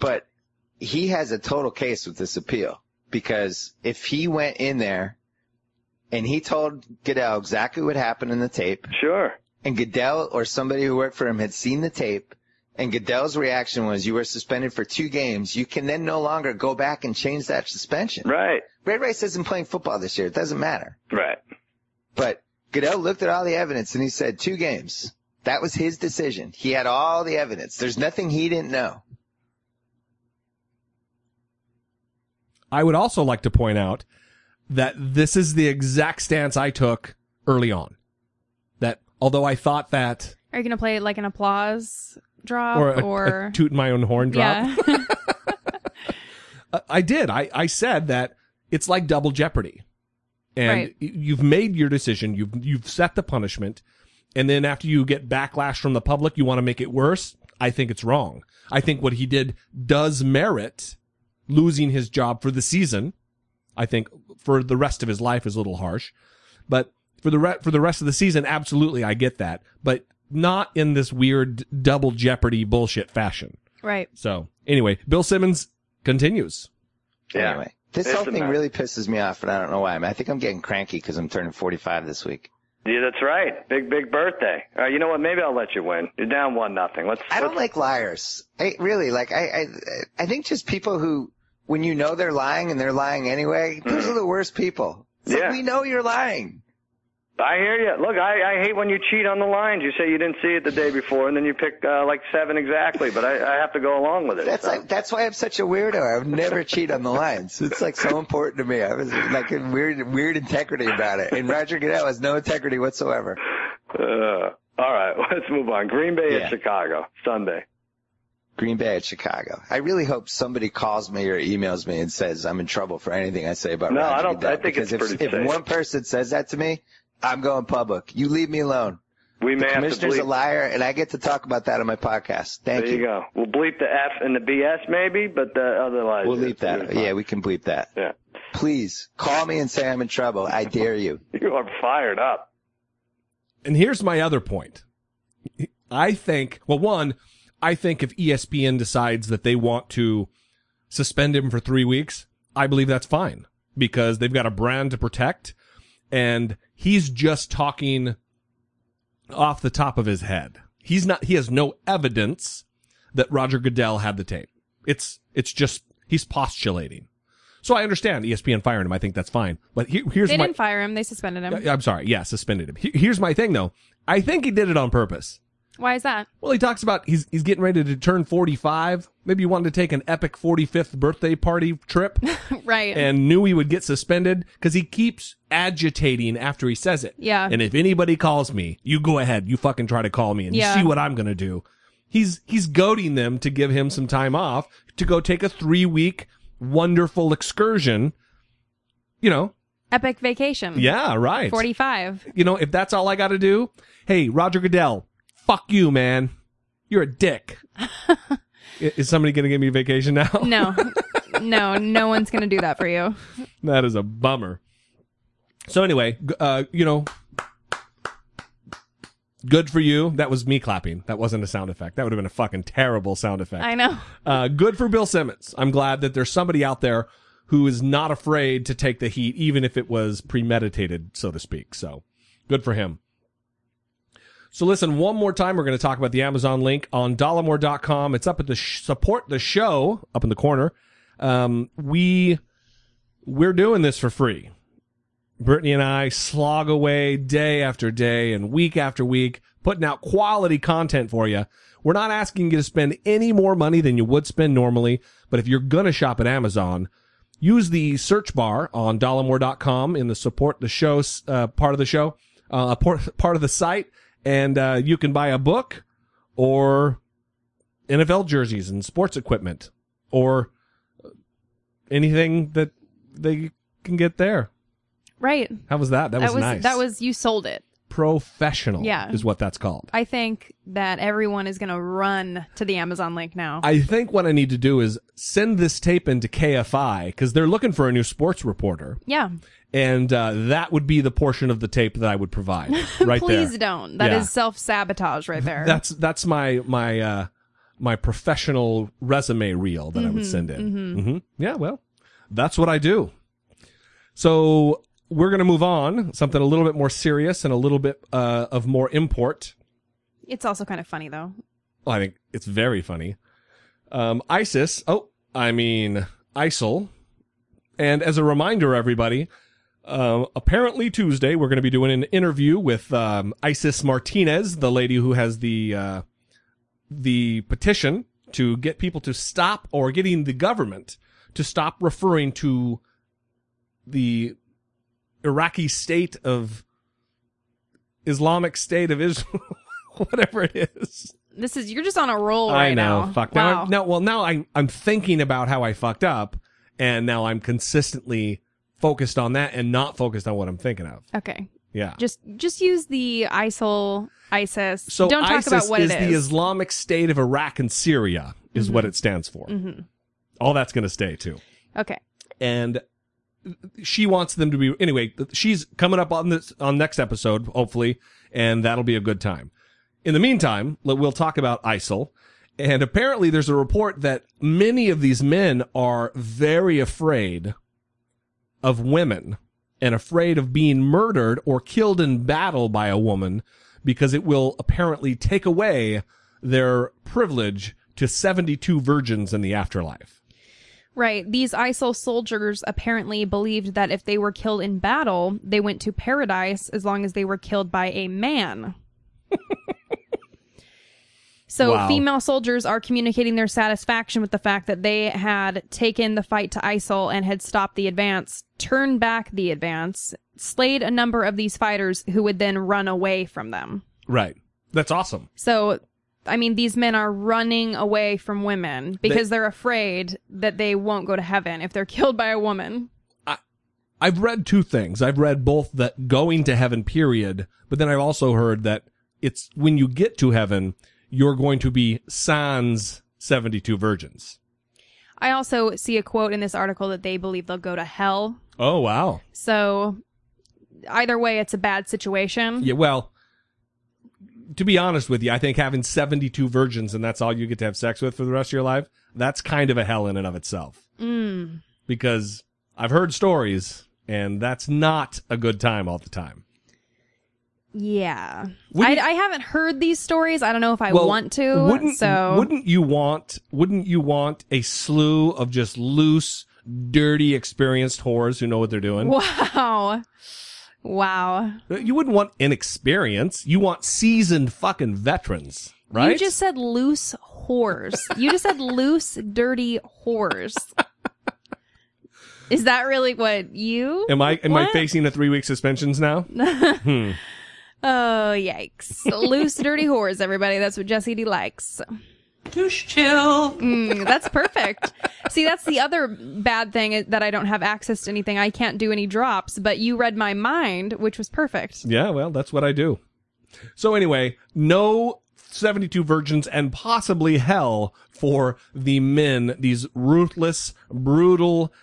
[0.00, 0.26] But
[0.80, 5.16] he has a total case with this appeal because if he went in there
[6.12, 9.32] and he told Goodell exactly what happened in the tape, Sure.
[9.64, 12.34] and Goodell or somebody who worked for him had seen the tape,
[12.78, 15.56] and Goodell's reaction was, "You were suspended for two games.
[15.56, 18.62] You can then no longer go back and change that suspension." Right.
[18.84, 20.28] Ray Rice isn't playing football this year.
[20.28, 20.96] It doesn't matter.
[21.10, 21.38] Right.
[22.14, 25.12] But Goodell looked at all the evidence and he said two games.
[25.44, 26.52] That was his decision.
[26.54, 27.76] He had all the evidence.
[27.76, 29.02] There's nothing he didn't know.
[32.70, 34.04] I would also like to point out
[34.68, 37.14] that this is the exact stance I took
[37.46, 37.96] early on.
[38.80, 43.26] That although I thought that, Are you gonna play like an applause drop or or,
[43.26, 44.76] a, a toot my own horn drop, yeah?
[44.86, 45.06] I-
[46.72, 47.30] uh, I did.
[47.30, 48.36] I, I said that
[48.70, 49.82] it's like double jeopardy.
[50.56, 50.96] And Right.
[50.98, 52.34] you've made your decision.
[52.34, 53.82] You've, you've set the punishment.
[54.34, 57.36] And then after you get backlash from the public, you want to make it worse.
[57.60, 58.42] I think it's wrong.
[58.72, 59.54] I think what he did
[59.84, 60.96] does merit
[61.48, 63.12] losing his job for the season.
[63.76, 66.12] I think for the rest of his life is a little harsh,
[66.68, 66.90] but
[67.22, 70.70] for the re- for the rest of the season, absolutely, I get that, but not
[70.74, 73.56] in this weird double jeopardy bullshit fashion.
[73.82, 74.08] right.
[74.14, 75.68] So anyway, Bill Simmons
[76.04, 76.70] continues.
[77.34, 77.50] Yeah.
[77.50, 79.94] Anyway, this It's whole thing really pisses me off, and I don't know why.
[79.94, 82.50] I, mean, I think I'm getting cranky because I'm turning 45 this week.
[82.84, 83.68] Yeah, that's right.
[83.68, 84.62] Big, big birthday.
[84.76, 85.20] All right, you know what?
[85.20, 86.08] Maybe I'll let you win.
[86.16, 87.06] You're down one nothing.
[87.06, 87.20] Let's.
[87.30, 88.44] I don't let's- like liars.
[88.60, 89.32] I really like.
[89.32, 89.66] I I
[90.20, 91.32] I think just people who,
[91.66, 94.14] when you know they're lying and they're lying anyway, those are mm-hmm.
[94.14, 95.06] the worst people.
[95.22, 95.50] It's like, Yeah.
[95.50, 96.62] we know you're lying.
[97.38, 98.00] I hear you.
[98.00, 99.82] Look, I, I hate when you cheat on the lines.
[99.82, 102.22] You say you didn't see it the day before, and then you pick uh, like
[102.32, 103.10] seven exactly.
[103.10, 104.46] But I, I have to go along with it.
[104.46, 104.70] That's so.
[104.70, 106.00] like that's why I'm such a weirdo.
[106.00, 107.60] I would never cheat on the lines.
[107.60, 108.80] It's like so important to me.
[108.80, 111.32] I was like a weird weird integrity about it.
[111.34, 113.36] And Roger Goodell has no integrity whatsoever.
[113.92, 115.88] Uh, all right, let's move on.
[115.88, 116.44] Green Bay Yeah.
[116.44, 117.64] at Chicago Sunday.
[118.56, 119.60] Green Bay at Chicago.
[119.68, 123.12] I really hope somebody calls me or emails me and says I'm in trouble for
[123.12, 124.48] anything I say about No, Roger I don't- Goodell.
[124.52, 125.46] I think because it's if, pretty if safe.
[125.46, 126.82] one person says that to me,
[127.22, 128.14] I'm going public.
[128.14, 128.98] You leave me alone.
[129.42, 130.20] We The may have to commissioner's bleep.
[130.20, 132.60] a liar, and I get to talk about that on my podcast.
[132.60, 133.24] Thank there you go.
[133.34, 136.94] We'll bleep the F and the BS maybe, but the otherwise We'll bleep that.
[136.94, 137.90] Yeah, we can bleep that.
[137.96, 138.12] Yeah.
[138.54, 140.46] Please call me and say I'm in trouble.
[140.46, 141.20] I dare you.
[141.40, 142.50] You are fired up.
[143.64, 144.84] And here's my other point.
[145.90, 147.14] I think, well, one,
[147.60, 150.28] I think if ESPN decides that they want to
[150.88, 153.44] suspend him for three weeks, I believe that's fine
[153.76, 155.54] because they've got a brand to protect
[156.10, 158.14] and he's just talking
[159.30, 160.58] off the top of his head.
[160.82, 162.64] He's not, he has no evidence
[163.14, 164.48] that Roger Goodell had the tape.
[164.86, 167.08] It's, it's just, he's postulating.
[167.62, 168.92] So I understand ESPN firing him.
[168.92, 169.58] I think that's fine.
[169.74, 170.94] But he, here's They my, didn't fire him.
[170.94, 171.66] They suspended him.
[171.68, 172.06] I'm sorry.
[172.06, 172.76] Yeah, suspended him.
[172.76, 173.72] He- Here's my thing though.
[174.06, 175.40] I think he did it on purpose.
[175.78, 176.26] Why is that?
[176.40, 179.08] Well, he talks about he's he's getting ready to turn 45.
[179.24, 182.18] Maybe he wanted to take an epic 45th birthday party trip
[182.64, 182.96] Right.
[182.96, 187.14] and knew he would get suspended because he keeps agitating after he says it.
[187.18, 187.48] Yeah.
[187.50, 189.48] And if anybody calls me, you go ahead.
[189.48, 190.74] You fucking try to call me and Yeah.
[190.74, 191.64] you see what I'm going to do.
[192.08, 196.28] He's he's goading them to give him some time off to go take a 3-week
[196.60, 198.12] wonderful excursion.
[199.20, 199.52] You know.
[199.92, 200.78] Epic vacation.
[200.80, 201.48] Yeah, right.
[201.50, 202.32] 45.
[202.34, 203.70] You know, if that's all I got to do,
[204.06, 205.05] hey, Roger Goodell,
[205.46, 206.30] fuck you, man.
[206.88, 207.58] You're a dick.
[208.80, 210.28] Is somebody going to give me a vacation now?
[210.44, 210.74] No.
[211.40, 213.14] no, no one's going to do that for you.
[213.62, 214.60] that is a bummer.
[215.68, 217.04] So anyway, uh, you know,
[219.46, 220.10] good for you.
[220.16, 221.04] That was me clapping.
[221.06, 221.96] That wasn't a sound effect.
[221.96, 223.64] That would have been a fucking terrible sound effect.
[223.64, 223.98] I know.
[224.26, 225.54] Uh, good for Bill Simmons.
[225.56, 227.08] I'm glad that there's somebody out there
[227.46, 231.38] who is not afraid to take the heat, even if it was premeditated, so to
[231.38, 231.74] speak.
[231.74, 232.02] So
[232.48, 232.98] good for him.
[234.56, 238.14] So listen, one more time, we're going to talk about the Amazon link on dollamore.com.
[238.14, 240.72] It's up at the sh- support the show up in the corner.
[241.20, 242.38] Um, we,
[243.26, 244.48] we're doing this for free.
[245.38, 250.58] Brittany and I slog away day after day and week after week, putting out quality
[250.58, 251.44] content for you.
[251.84, 255.38] We're not asking you to spend any more money than you would spend normally, but
[255.38, 256.88] if you're gonna shop at Amazon,
[257.38, 261.84] use the search bar on dollamore.com in the support the show uh, part of the
[261.84, 262.16] show,
[262.50, 263.88] uh, part of the site,
[264.26, 265.84] and uh, you can buy a book
[266.34, 266.98] or
[267.88, 269.70] NFL jerseys and sports equipment
[270.10, 270.50] or
[271.92, 272.72] anything that
[273.14, 273.52] they
[273.84, 274.50] can get there.
[275.20, 275.50] Right.
[275.70, 276.10] How was that?
[276.10, 276.62] That was, that was nice.
[276.64, 277.64] that was you sold it.
[277.96, 278.84] Professional.
[278.84, 279.10] Yeah.
[279.10, 279.88] is what that's called.
[279.94, 283.60] I think that everyone is going to run to the Amazon link now.
[283.64, 287.46] I think what I need to do is send this tape into KFI because they're
[287.46, 289.30] looking for a new sports reporter, yeah.
[289.72, 293.20] and uh, that would be the portion of the tape that I would provide right
[293.22, 293.58] Please there.
[293.58, 293.96] don't.
[293.96, 294.28] That is Yeah.
[294.40, 295.64] self-sabotage right there.
[295.66, 297.26] That's that's my my uh,
[297.78, 300.60] my professional resume reel that I would send in.
[300.70, 301.80] hmm Yeah, well,
[302.30, 303.10] that's what I do.
[304.14, 308.02] So we're gonna move on something a little bit more serious and a little bit
[308.12, 309.54] uh, of more import.
[310.26, 311.32] it's also kind of funny though.
[311.84, 313.16] Well, I think it's very funny.
[313.92, 314.82] Um, ISIS.
[314.88, 316.88] Oh, I mean ISIL.
[317.78, 319.28] And as a reminder, everybody,
[319.84, 324.72] um, apparently Tuesday we're going to be doing an interview with um, Isis Martinez, the
[324.72, 326.02] lady who has the uh,
[326.90, 330.98] the petition to get people to stop or getting the government
[331.34, 332.80] to stop referring to
[333.86, 334.34] the
[335.26, 336.64] Iraqi state of
[338.06, 339.42] Islamic State of Israel,
[339.96, 341.14] whatever it is.
[341.36, 343.06] This is you're just on a roll I right know.
[343.06, 343.12] now.
[343.12, 343.34] Fuck.
[343.34, 343.64] Wow.
[343.64, 346.36] Now, now, well, now I'm I'm thinking about how I fucked up,
[346.78, 348.42] and now I'm consistently
[348.78, 351.02] focused on that and not focused on what I'm thinking of.
[351.14, 351.48] okay.
[351.72, 351.94] Yeah.
[351.98, 354.86] Just just use the ISIL ISIS.
[354.88, 356.14] so don't talk ISIS about what is it the.
[356.14, 359.46] Islamic State of Iraq and Syria, is what it stands for.
[359.46, 359.82] Mm-hmm.
[360.40, 361.38] All that's going to stay too.
[361.76, 361.98] okay.
[362.40, 362.80] and
[363.82, 367.98] she wants them to be anyway she's coming up on this on next episode hopefully
[368.32, 369.50] and that'll be a good time.
[370.04, 372.10] In the meantime we'll talk about isil
[372.58, 377.54] and apparently there's a report that many of these men are very afraid
[378.62, 379.36] of women
[379.80, 383.42] and afraid of being murdered or killed in battle by a woman
[383.84, 386.02] because it will apparently take away
[386.42, 390.15] their privilege to 72 virgins in the afterlife
[390.96, 391.30] Right.
[391.30, 395.92] These ISIL soldiers apparently believed that if they were killed in battle, they went to
[395.92, 398.74] paradise as long as they were killed by a man.
[401.48, 401.86] so Wow.
[401.88, 406.50] female soldiers are communicating their satisfaction with the fact that they had taken the fight
[406.52, 411.36] to ISIL and had stopped the advance, turned back the advance, slayed a number of
[411.36, 413.82] these fighters who would then run away from them.
[414.08, 414.36] right
[414.72, 415.78] that's awesome So,
[416.26, 420.74] I mean, these men are running away from women because they, are afraid that they
[420.74, 422.90] won't go to heaven if they're killed by a woman.
[424.00, 425.00] I've read two things.
[425.00, 428.84] I've read both that going to heaven, period, but then I've also heard that
[429.22, 430.74] it's when you get to heaven,
[431.08, 434.38] you're going to be sans 72 virgins.
[435.18, 438.36] I also see a quote in this article that they believe they'll go to hell.
[438.58, 439.22] Oh wow.
[439.32, 439.96] So
[440.88, 442.62] either way, it's a bad situation.
[442.62, 443.12] Yeah, well,
[444.54, 447.58] to be honest with you, I think having 72 virgins and that's all you get
[447.58, 450.06] to have sex with for the rest of your life, that's kind of a hell
[450.06, 450.82] in and of itself.
[451.00, 451.62] Mm.
[451.86, 452.42] Because
[452.76, 456.44] I've heard stories and that's not a good time all the time.
[457.72, 458.46] Yeah.
[458.74, 460.42] I, I haven't heard these stories.
[460.42, 461.64] I don't know if I Well, want to.
[461.64, 466.46] Wouldn't, so wouldn't you want, wouldn't you want a slew of just loose,
[466.90, 469.08] dirty, experienced whores who know what they're doing?
[469.08, 470.02] wow.
[470.86, 471.52] Wow.
[471.68, 473.44] You wouldn't want inexperience.
[473.46, 476.12] You want seasoned fucking veterans, right?
[476.12, 477.14] You just said loose
[477.46, 477.98] whores.
[478.16, 480.54] you just said loose, dirty whores.
[482.48, 484.06] Is that really what you?
[484.08, 486.26] Am I am I facing a three week suspensions now?
[486.86, 487.12] Hmm.
[487.82, 489.04] Oh, yikes.
[489.04, 490.58] Loose, dirty whores, everybody.
[490.58, 491.80] That's what Jesse D likes.
[492.56, 493.52] Douche chill.
[493.52, 494.94] Mm, that's perfect.
[495.28, 498.38] See, that's the other bad thing is that I don't have access to anything.
[498.38, 501.84] I can't do any drops, but you read my mind, which was perfect.
[501.84, 502.98] Yeah, well, that's what I do.
[503.74, 511.74] So anyway, no 72 virgins and possibly hell for the men, these ruthless, brutal,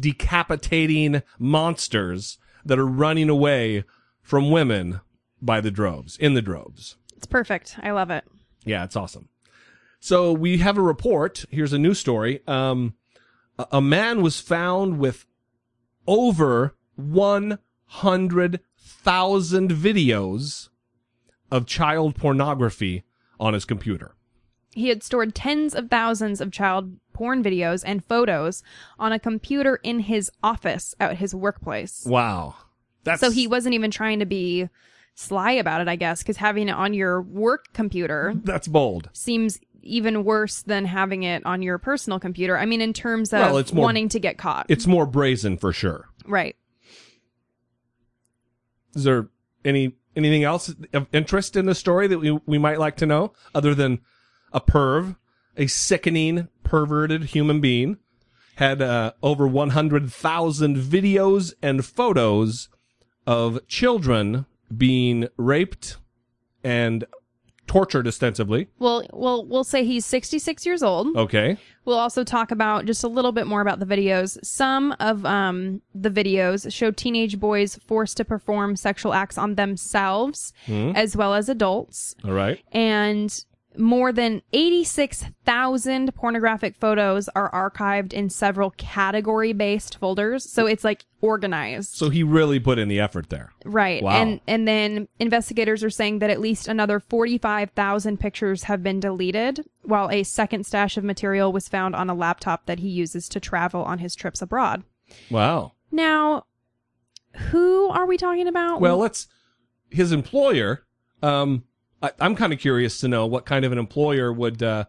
[0.00, 3.84] decapitating monsters that are running away
[4.20, 5.00] from women
[5.40, 6.96] by the droves, in the droves.
[7.16, 7.78] It's perfect.
[7.84, 8.24] I love it.
[8.64, 9.28] Yeah, it's awesome.
[10.02, 11.46] So we have a report.
[11.48, 12.40] Here's a news story.
[12.48, 12.94] Um,
[13.70, 15.26] a, man was found with
[16.08, 20.68] over 100,000 videos
[21.52, 23.04] of child pornography
[23.38, 24.16] on his computer.
[24.72, 28.64] He had stored tens of thousands of child porn videos and photos
[28.98, 32.04] on a computer in his office at his workplace.
[32.04, 32.56] Wow.
[33.04, 34.68] That's So he wasn't even trying to be
[35.14, 39.10] sly about it, I guess, because having it on your work computer that's bold.
[39.12, 42.56] seems even worse than having it on your personal computer.
[42.58, 44.66] I mean, in terms of Well, it's more- wanting to get caught.
[44.68, 46.08] It's more brazen for sure.
[46.26, 46.56] right.
[48.94, 49.28] Is there
[49.64, 53.32] any anything else of interest in the story that we we might like to know
[53.54, 54.00] other than
[54.52, 55.16] a perv,
[55.56, 57.96] a sickening perverted human being
[58.56, 62.68] had uh, over 100,000 videos and photos
[63.26, 64.44] of children
[64.76, 65.96] being raped
[66.62, 67.04] and
[67.72, 68.68] tortured ostensibly.
[68.78, 71.16] Well, well, we'll say he's 66 years old.
[71.16, 71.56] Okay.
[71.86, 74.38] We'll also talk about just a little bit more about the videos.
[74.44, 80.52] Some of um, the videos show teenage boys forced to perform sexual acts on themselves
[80.68, 82.14] as well as adults.
[82.24, 82.62] All right.
[82.72, 83.42] And
[83.76, 90.50] more than 86,000 pornographic photos are archived in several category based folders.
[90.50, 91.94] So it's like organized.
[91.94, 93.52] So he really put in the effort there.
[93.64, 94.02] Right.
[94.02, 94.12] Wow.
[94.12, 99.64] And and then investigators are saying that at least another 45,000 pictures have been deleted,
[99.82, 103.40] while a second stash of material was found on a laptop that he uses to
[103.40, 104.82] travel on his trips abroad.
[105.30, 105.72] Wow.
[105.90, 106.44] Now,
[107.50, 108.80] who are we talking about?
[108.80, 109.28] Well, let's
[109.90, 110.84] his employer.
[111.22, 111.64] Um,
[112.02, 114.84] I, I'm kind of curious to know what kind of an employer would uh,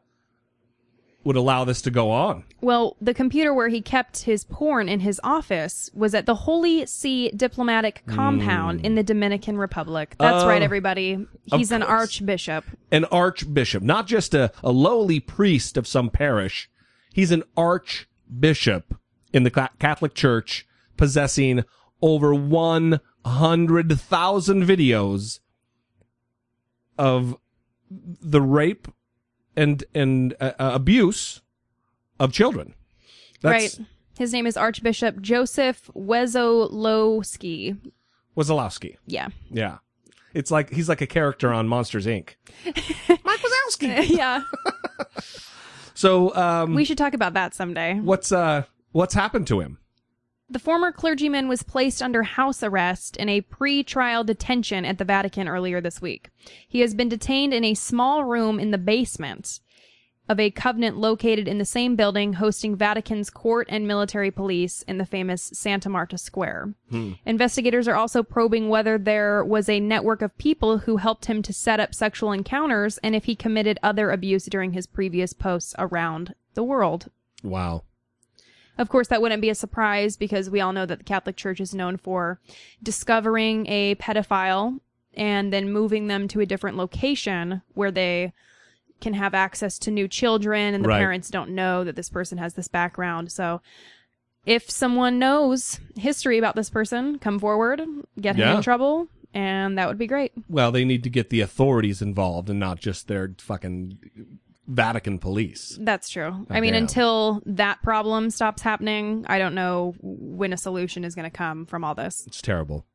[1.24, 2.44] would allow this to go on.
[2.62, 6.86] Well, the computer where he kept his porn in his office was at the Holy
[6.86, 10.16] See Diplomatic Compound in the Dominican Republic.
[10.20, 10.48] That's Hmm.
[10.48, 11.26] Oh, right, everybody.
[11.46, 12.66] He's an archbishop.
[12.92, 16.70] An archbishop, not just a, a lowly priest of some parish.
[17.14, 18.96] He's an archbishop
[19.32, 21.64] in the Catholic Church, possessing
[22.02, 23.02] over 100,000
[24.66, 25.40] videos
[26.98, 27.36] of
[27.90, 28.88] the rape
[29.56, 31.42] and and uh, uh, abuse
[32.20, 32.74] of children.
[33.42, 33.88] That's right.
[34.18, 37.78] His name is Archbishop Joseph Wesolowski.
[38.38, 38.98] Wazalowski.
[39.08, 39.30] Yeah.
[39.50, 39.78] Yeah.
[40.34, 42.30] It's like he's like a character on Monsters Inc.
[42.66, 44.10] Mike Wazowski.
[44.18, 44.44] yeah.
[45.96, 48.00] So, um, We should talk about that someday.
[48.00, 49.78] what's uh, what's happened to him?
[50.54, 55.48] The former clergyman was placed under house arrest in a pre-trial detention at the Vatican
[55.48, 56.30] earlier this week.
[56.68, 59.62] He has been detained in a small room in the basement
[60.30, 65.00] of a covenant located in the same building hosting Vatican's court and military police in
[65.00, 66.76] the famous Santa Marta Square.
[66.92, 67.14] Hmm.
[67.26, 71.52] Investigators are also probing whether there was a network of people who helped him to
[71.52, 76.36] set up sexual encounters and if he committed other abuse during his previous posts around
[76.54, 77.10] the world.
[77.42, 77.86] Wow.
[78.78, 81.60] Of course, that wouldn't be a surprise because we all know that the Catholic Church
[81.60, 82.40] is known for
[82.82, 84.80] discovering a pedophile
[85.14, 88.34] and then moving them to a different location where they
[89.00, 91.00] can have access to new children and the Right.
[91.00, 93.32] parents don't know that this person has this background.
[93.32, 93.62] So
[94.46, 97.82] if someone knows history about this person, come forward,
[98.20, 100.32] get him in trouble, and that would be great.
[100.50, 103.98] Well, they need to get the authorities involved and not just their fucking
[104.68, 105.78] Vatican police.
[105.82, 106.46] That's true.
[106.50, 106.84] I mean, damn.
[106.84, 111.66] until that problem stops happening, I don't know when a solution is going to come
[111.66, 112.24] from all this.
[112.28, 112.86] It's terrible.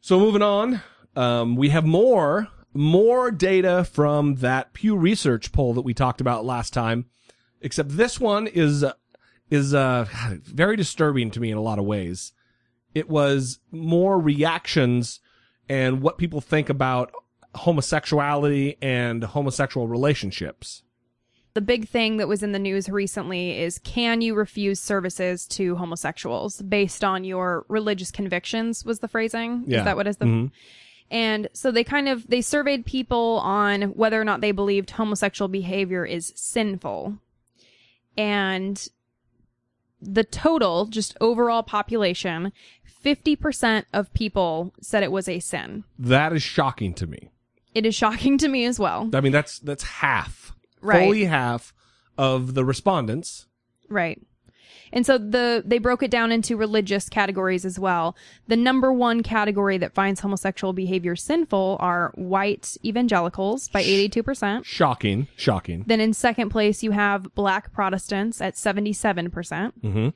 [0.00, 0.82] So moving on,
[1.14, 6.44] um, we have more more data from that Pew Research poll that we talked about
[6.44, 7.06] last time.
[7.60, 8.84] Except this one is
[9.50, 10.06] is uh,
[10.42, 12.32] very disturbing to me in a lot of ways.
[12.94, 15.20] It was more reactions
[15.68, 17.12] and what people think about
[17.54, 20.82] homosexuality and homosexual relationships.
[21.56, 25.74] The big thing that was in the news recently is can you refuse services to
[25.76, 29.64] homosexuals based on your religious convictions was the phrasing.
[29.66, 29.78] Yeah.
[29.78, 30.50] Is that what is the Mhm.
[31.10, 35.48] And so they kind of they surveyed people on whether or not they believed homosexual
[35.48, 37.16] behavior is sinful.
[38.18, 38.86] And
[40.02, 42.52] the total, just overall population,
[42.84, 45.84] 50% of people said it was a sin.
[45.98, 47.30] That is shocking to me.
[47.74, 49.08] It is shocking to me as well.
[49.14, 51.04] I mean, that's that's half, Right.
[51.04, 51.72] fully half
[52.18, 53.46] of the respondents.
[53.88, 54.20] Right.
[54.92, 58.16] And so the they broke it down into religious categories as well.
[58.46, 64.64] The number one category that finds homosexual behavior sinful are white evangelicals by 82%.
[64.64, 65.84] Shocking, shocking.
[65.86, 69.30] Then in second place you have black Protestants at 77%.
[69.32, 70.08] Mm-hmm.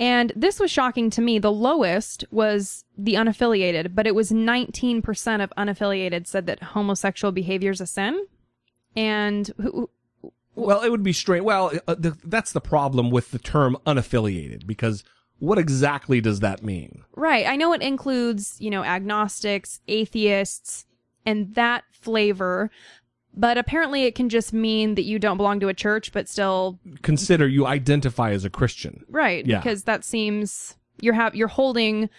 [0.00, 1.38] And this was shocking to me.
[1.38, 7.72] The lowest was the unaffiliated, but it was 19% of unaffiliated said that homosexual behavior
[7.72, 8.26] is a sin.
[8.94, 9.90] And who,
[10.66, 11.44] Well, it would be strange.
[11.44, 15.04] Well, uh, the, that's the problem with the term unaffiliated because
[15.38, 17.04] what exactly does that mean?
[17.14, 17.46] Right.
[17.46, 20.84] I know it includes, you know, agnostics, atheists,
[21.24, 22.70] and that flavor,
[23.34, 26.80] but apparently it can just mean that you don't belong to a church, but still,
[27.02, 29.04] Consider you identify as a Christian.
[29.08, 29.46] right.
[29.46, 29.58] Yeah.
[29.58, 32.10] Because that seems, you're ha- you're holding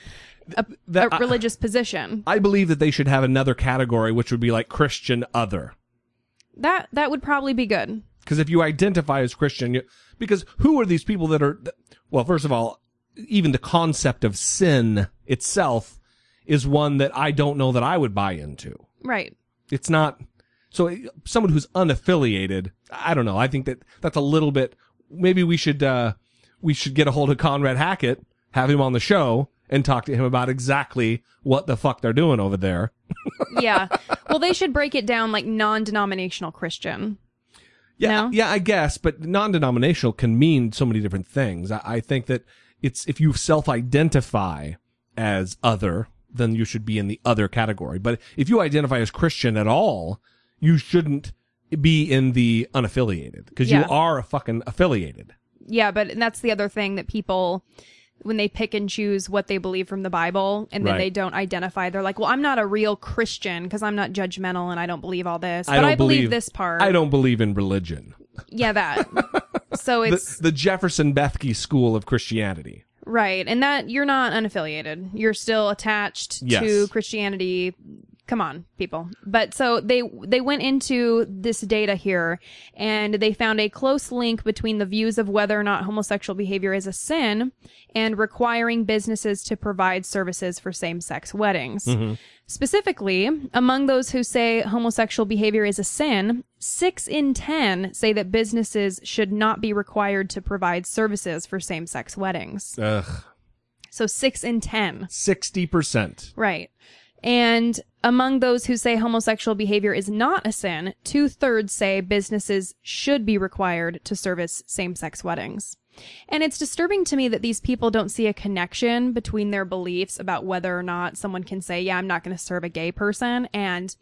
[0.55, 2.23] a, That- a I- religious position.
[2.25, 5.73] I believe that they should have another category, which would be like Christian other.
[6.55, 8.01] That, that would probably be good.
[8.29, 9.81] Because if you identify as Christian, you,
[10.19, 11.59] because who are these people that are,
[12.11, 12.79] well, first of all,
[13.15, 15.99] even the concept of sin itself
[16.45, 18.75] is one that I don't know that I would buy into.
[19.03, 19.35] Right.
[19.71, 20.21] It's not,
[20.69, 23.35] so someone who's unaffiliated, I don't know.
[23.35, 24.75] I think that that's a little bit,
[25.09, 26.13] maybe we should, uh,
[26.61, 30.05] we should get a hold of Conrad Hackett, have him on the show and talk
[30.05, 32.91] to him about exactly what the fuck they're doing over there.
[33.59, 33.87] Yeah.
[34.29, 37.17] well, they should break it down like non denominational Christian.
[37.99, 38.29] Yeah, No?
[38.31, 41.69] yeah, I guess, but non-denominational can mean so many different things.
[41.71, 42.43] I, I think that
[42.81, 44.73] it's if you self-identify
[45.17, 47.99] as other, then you should be in the other category.
[47.99, 50.21] But if you identify as Christian at all,
[50.59, 51.33] you shouldn't
[51.81, 53.81] be in the unaffiliated because Yeah.
[53.85, 55.35] you are a fucking affiliated.
[55.67, 57.63] Yeah, but that's the other thing that people,
[58.23, 60.97] when they pick and choose what they believe from the Bible and then Right.
[60.99, 64.71] they don't identify, they're like, well, I'm not a real Christian because I'm not judgmental
[64.71, 65.67] and I don't believe all this.
[65.67, 66.81] But I don't I believe, this part.
[66.81, 68.13] I don't believe in religion.
[68.49, 69.07] Yeah, that.
[69.75, 72.83] so The, it's the Jefferson Bethke school of Christianity.
[73.05, 73.45] right.
[73.47, 75.09] And that you're not unaffiliated.
[75.13, 76.61] You're still attached Yes.
[76.63, 77.75] to Christianity.
[78.29, 79.09] Come on, people.
[79.25, 82.39] But so they they went into this data here
[82.75, 86.71] and they found a close link between the views of whether or not homosexual behavior
[86.75, 87.51] is a sin
[87.95, 91.85] and requiring businesses to provide services for same-sex weddings.
[91.85, 92.13] Mm-hmm.
[92.45, 98.31] Specifically, among those who say homosexual behavior is a sin, 6 in 10 say that
[98.31, 102.77] businesses should not be required to provide services for same-sex weddings.
[102.77, 103.23] Ugh,
[103.89, 105.07] So 6 in 10.
[105.09, 106.31] sixty percent.
[106.35, 106.69] Right.
[107.23, 112.75] And among those who say homosexual behavior is not a sin, two thirds say businesses
[112.81, 115.75] should be required to service same sex weddings.
[116.29, 120.17] And it's disturbing to me that these people don't see a connection between their beliefs
[120.19, 122.91] about whether or not someone can say, yeah, I'm not going to serve a gay
[122.91, 123.93] person, and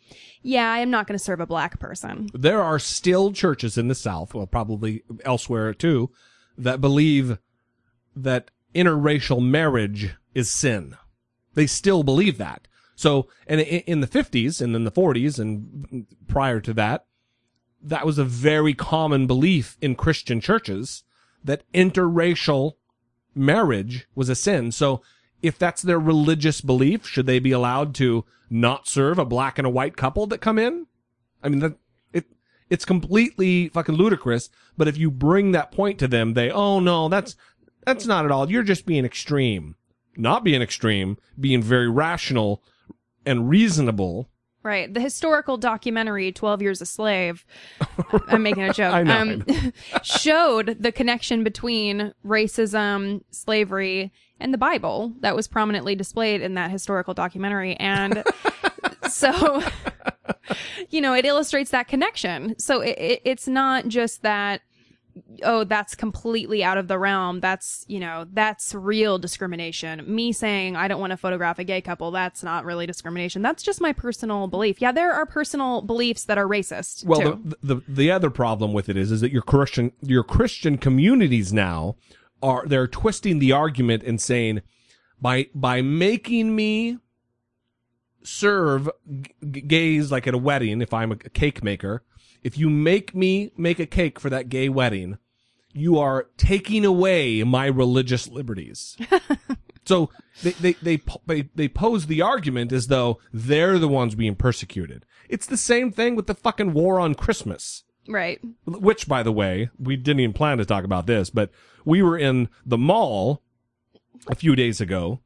[0.43, 2.30] yeah, I'm not going to serve a black person.
[2.34, 6.11] there are still churches in the South, well, probably elsewhere too,
[6.57, 7.39] that believe
[8.15, 10.95] that interracial marriage is sin.
[11.55, 12.68] They still believe that.
[12.97, 17.05] So, and in the 50s and in the 40s and prior to that,
[17.79, 21.03] that was a very common belief in Christian churches
[21.43, 22.73] that interracial
[23.35, 24.71] marriage was a sin.
[24.71, 25.03] So,
[25.43, 29.67] if that's their religious belief, should they be allowed to not serve a black and
[29.67, 30.87] a white couple that come in?
[31.43, 31.75] I mean, that
[32.11, 32.25] it
[32.71, 34.49] it's completely fucking ludicrous.
[34.75, 37.35] But if you bring that point to them, they oh no, that's
[37.85, 38.49] that's not at all.
[38.49, 39.75] You're just being extreme,
[40.15, 42.63] not being extreme, being very rational
[43.28, 44.30] and reasonable.
[44.63, 44.91] Right.
[44.93, 47.45] The historical documentary 12 Years a Slave,
[48.28, 49.73] I'm making a joke, I know, um,
[50.03, 56.71] showed the connection between racism, slavery, and the Bible that was prominently displayed in that
[56.71, 57.75] historical documentary.
[57.75, 58.23] And
[59.09, 59.63] so,
[60.89, 62.57] you know, it illustrates that connection.
[62.59, 64.61] So it, it, it's not just that,
[65.43, 67.39] oh, that's completely out of the realm.
[67.39, 70.03] That's, you know, that's real discrimination.
[70.13, 73.41] Me saying I don't want to photograph a gay couple, that's not really discrimination.
[73.41, 74.82] That's just my personal belief.
[74.82, 77.05] Yeah, there are personal beliefs that are racist.
[77.05, 77.41] Well, too.
[77.61, 81.53] the, the the other problem with it is is that your Christian your Christian communities
[81.53, 81.95] now
[82.41, 84.61] are they're twisting the argument and saying
[85.22, 86.99] by by making me
[88.24, 88.89] serve
[89.22, 92.03] g- gays like at a wedding if I'm a cake maker
[92.47, 95.17] if you make me make a cake for that gay wedding
[95.73, 98.97] you are taking away my religious liberties
[99.87, 100.09] so
[100.43, 105.05] they, they, they, they, they pose the argument as though they're the ones being persecuted.
[105.29, 107.83] It's the same thing with the fucking war on Christmas.
[108.07, 108.39] right.
[108.65, 111.49] Which, by the way, we didn't even plan to talk about this, but
[111.85, 113.41] we were in the mall
[114.27, 115.21] a few days ago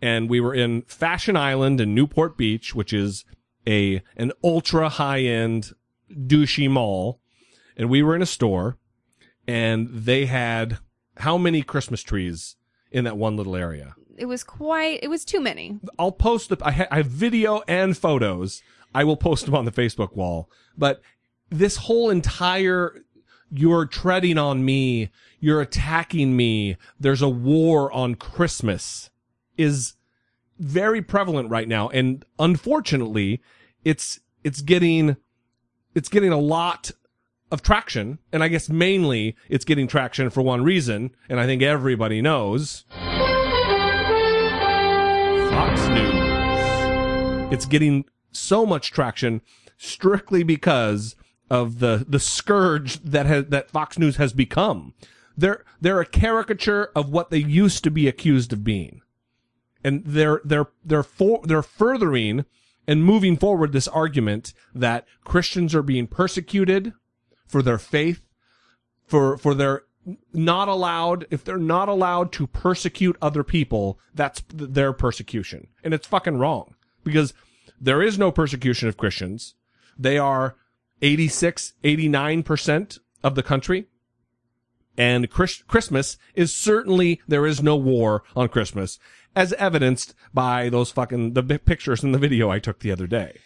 [0.00, 3.24] and we were in Fashion Island in Newport Beach, which is
[3.66, 5.72] a, an ultra high end
[6.14, 7.20] douchey mall.
[7.76, 8.78] And we were in a store
[9.46, 10.78] and they had
[11.18, 12.56] how many Christmas trees
[12.90, 13.94] in that one little area?
[14.16, 15.80] It was quite, it was too many.
[15.98, 18.62] I'll post the, I, ha- I have video and photos.
[18.94, 20.48] I will post them on the Facebook wall.
[20.78, 21.00] But
[21.50, 23.02] this whole entire,
[23.50, 25.10] you're treading on me,
[25.40, 29.10] you're attacking me, there's a war on Christmas
[29.56, 29.94] is
[30.58, 31.88] very prevalent right now.
[31.88, 33.40] And unfortunately,
[33.84, 35.16] it's, it's getting,
[35.94, 36.90] it's getting a lot
[37.50, 38.18] of traction.
[38.32, 41.14] And I guess mainly it's getting traction for one reason.
[41.28, 42.84] And I think everybody knows.
[45.50, 47.52] Fox News.
[47.52, 49.40] It's getting so much traction
[49.76, 51.14] strictly because
[51.50, 54.94] of the the scourge that has that Fox News has become.
[55.36, 59.02] They're they're a caricature of what they used to be accused of being.
[59.84, 62.46] And they're they're they're for, they're furthering
[62.86, 66.92] and moving forward this argument that Christians are being persecuted
[67.46, 68.22] for their faith,
[69.06, 69.82] for for their
[70.32, 75.68] not allowed if they're not allowed to persecute other people that's their persecution.
[75.82, 77.32] And it's fucking wrong because
[77.80, 79.54] there is no persecution of christians.
[79.98, 80.56] They are
[81.02, 83.86] 86 89% of the country.
[84.96, 88.98] And Chris- christmas is certainly there is no war on christmas
[89.36, 93.36] as evidenced by those fucking the pictures in the video i took the other day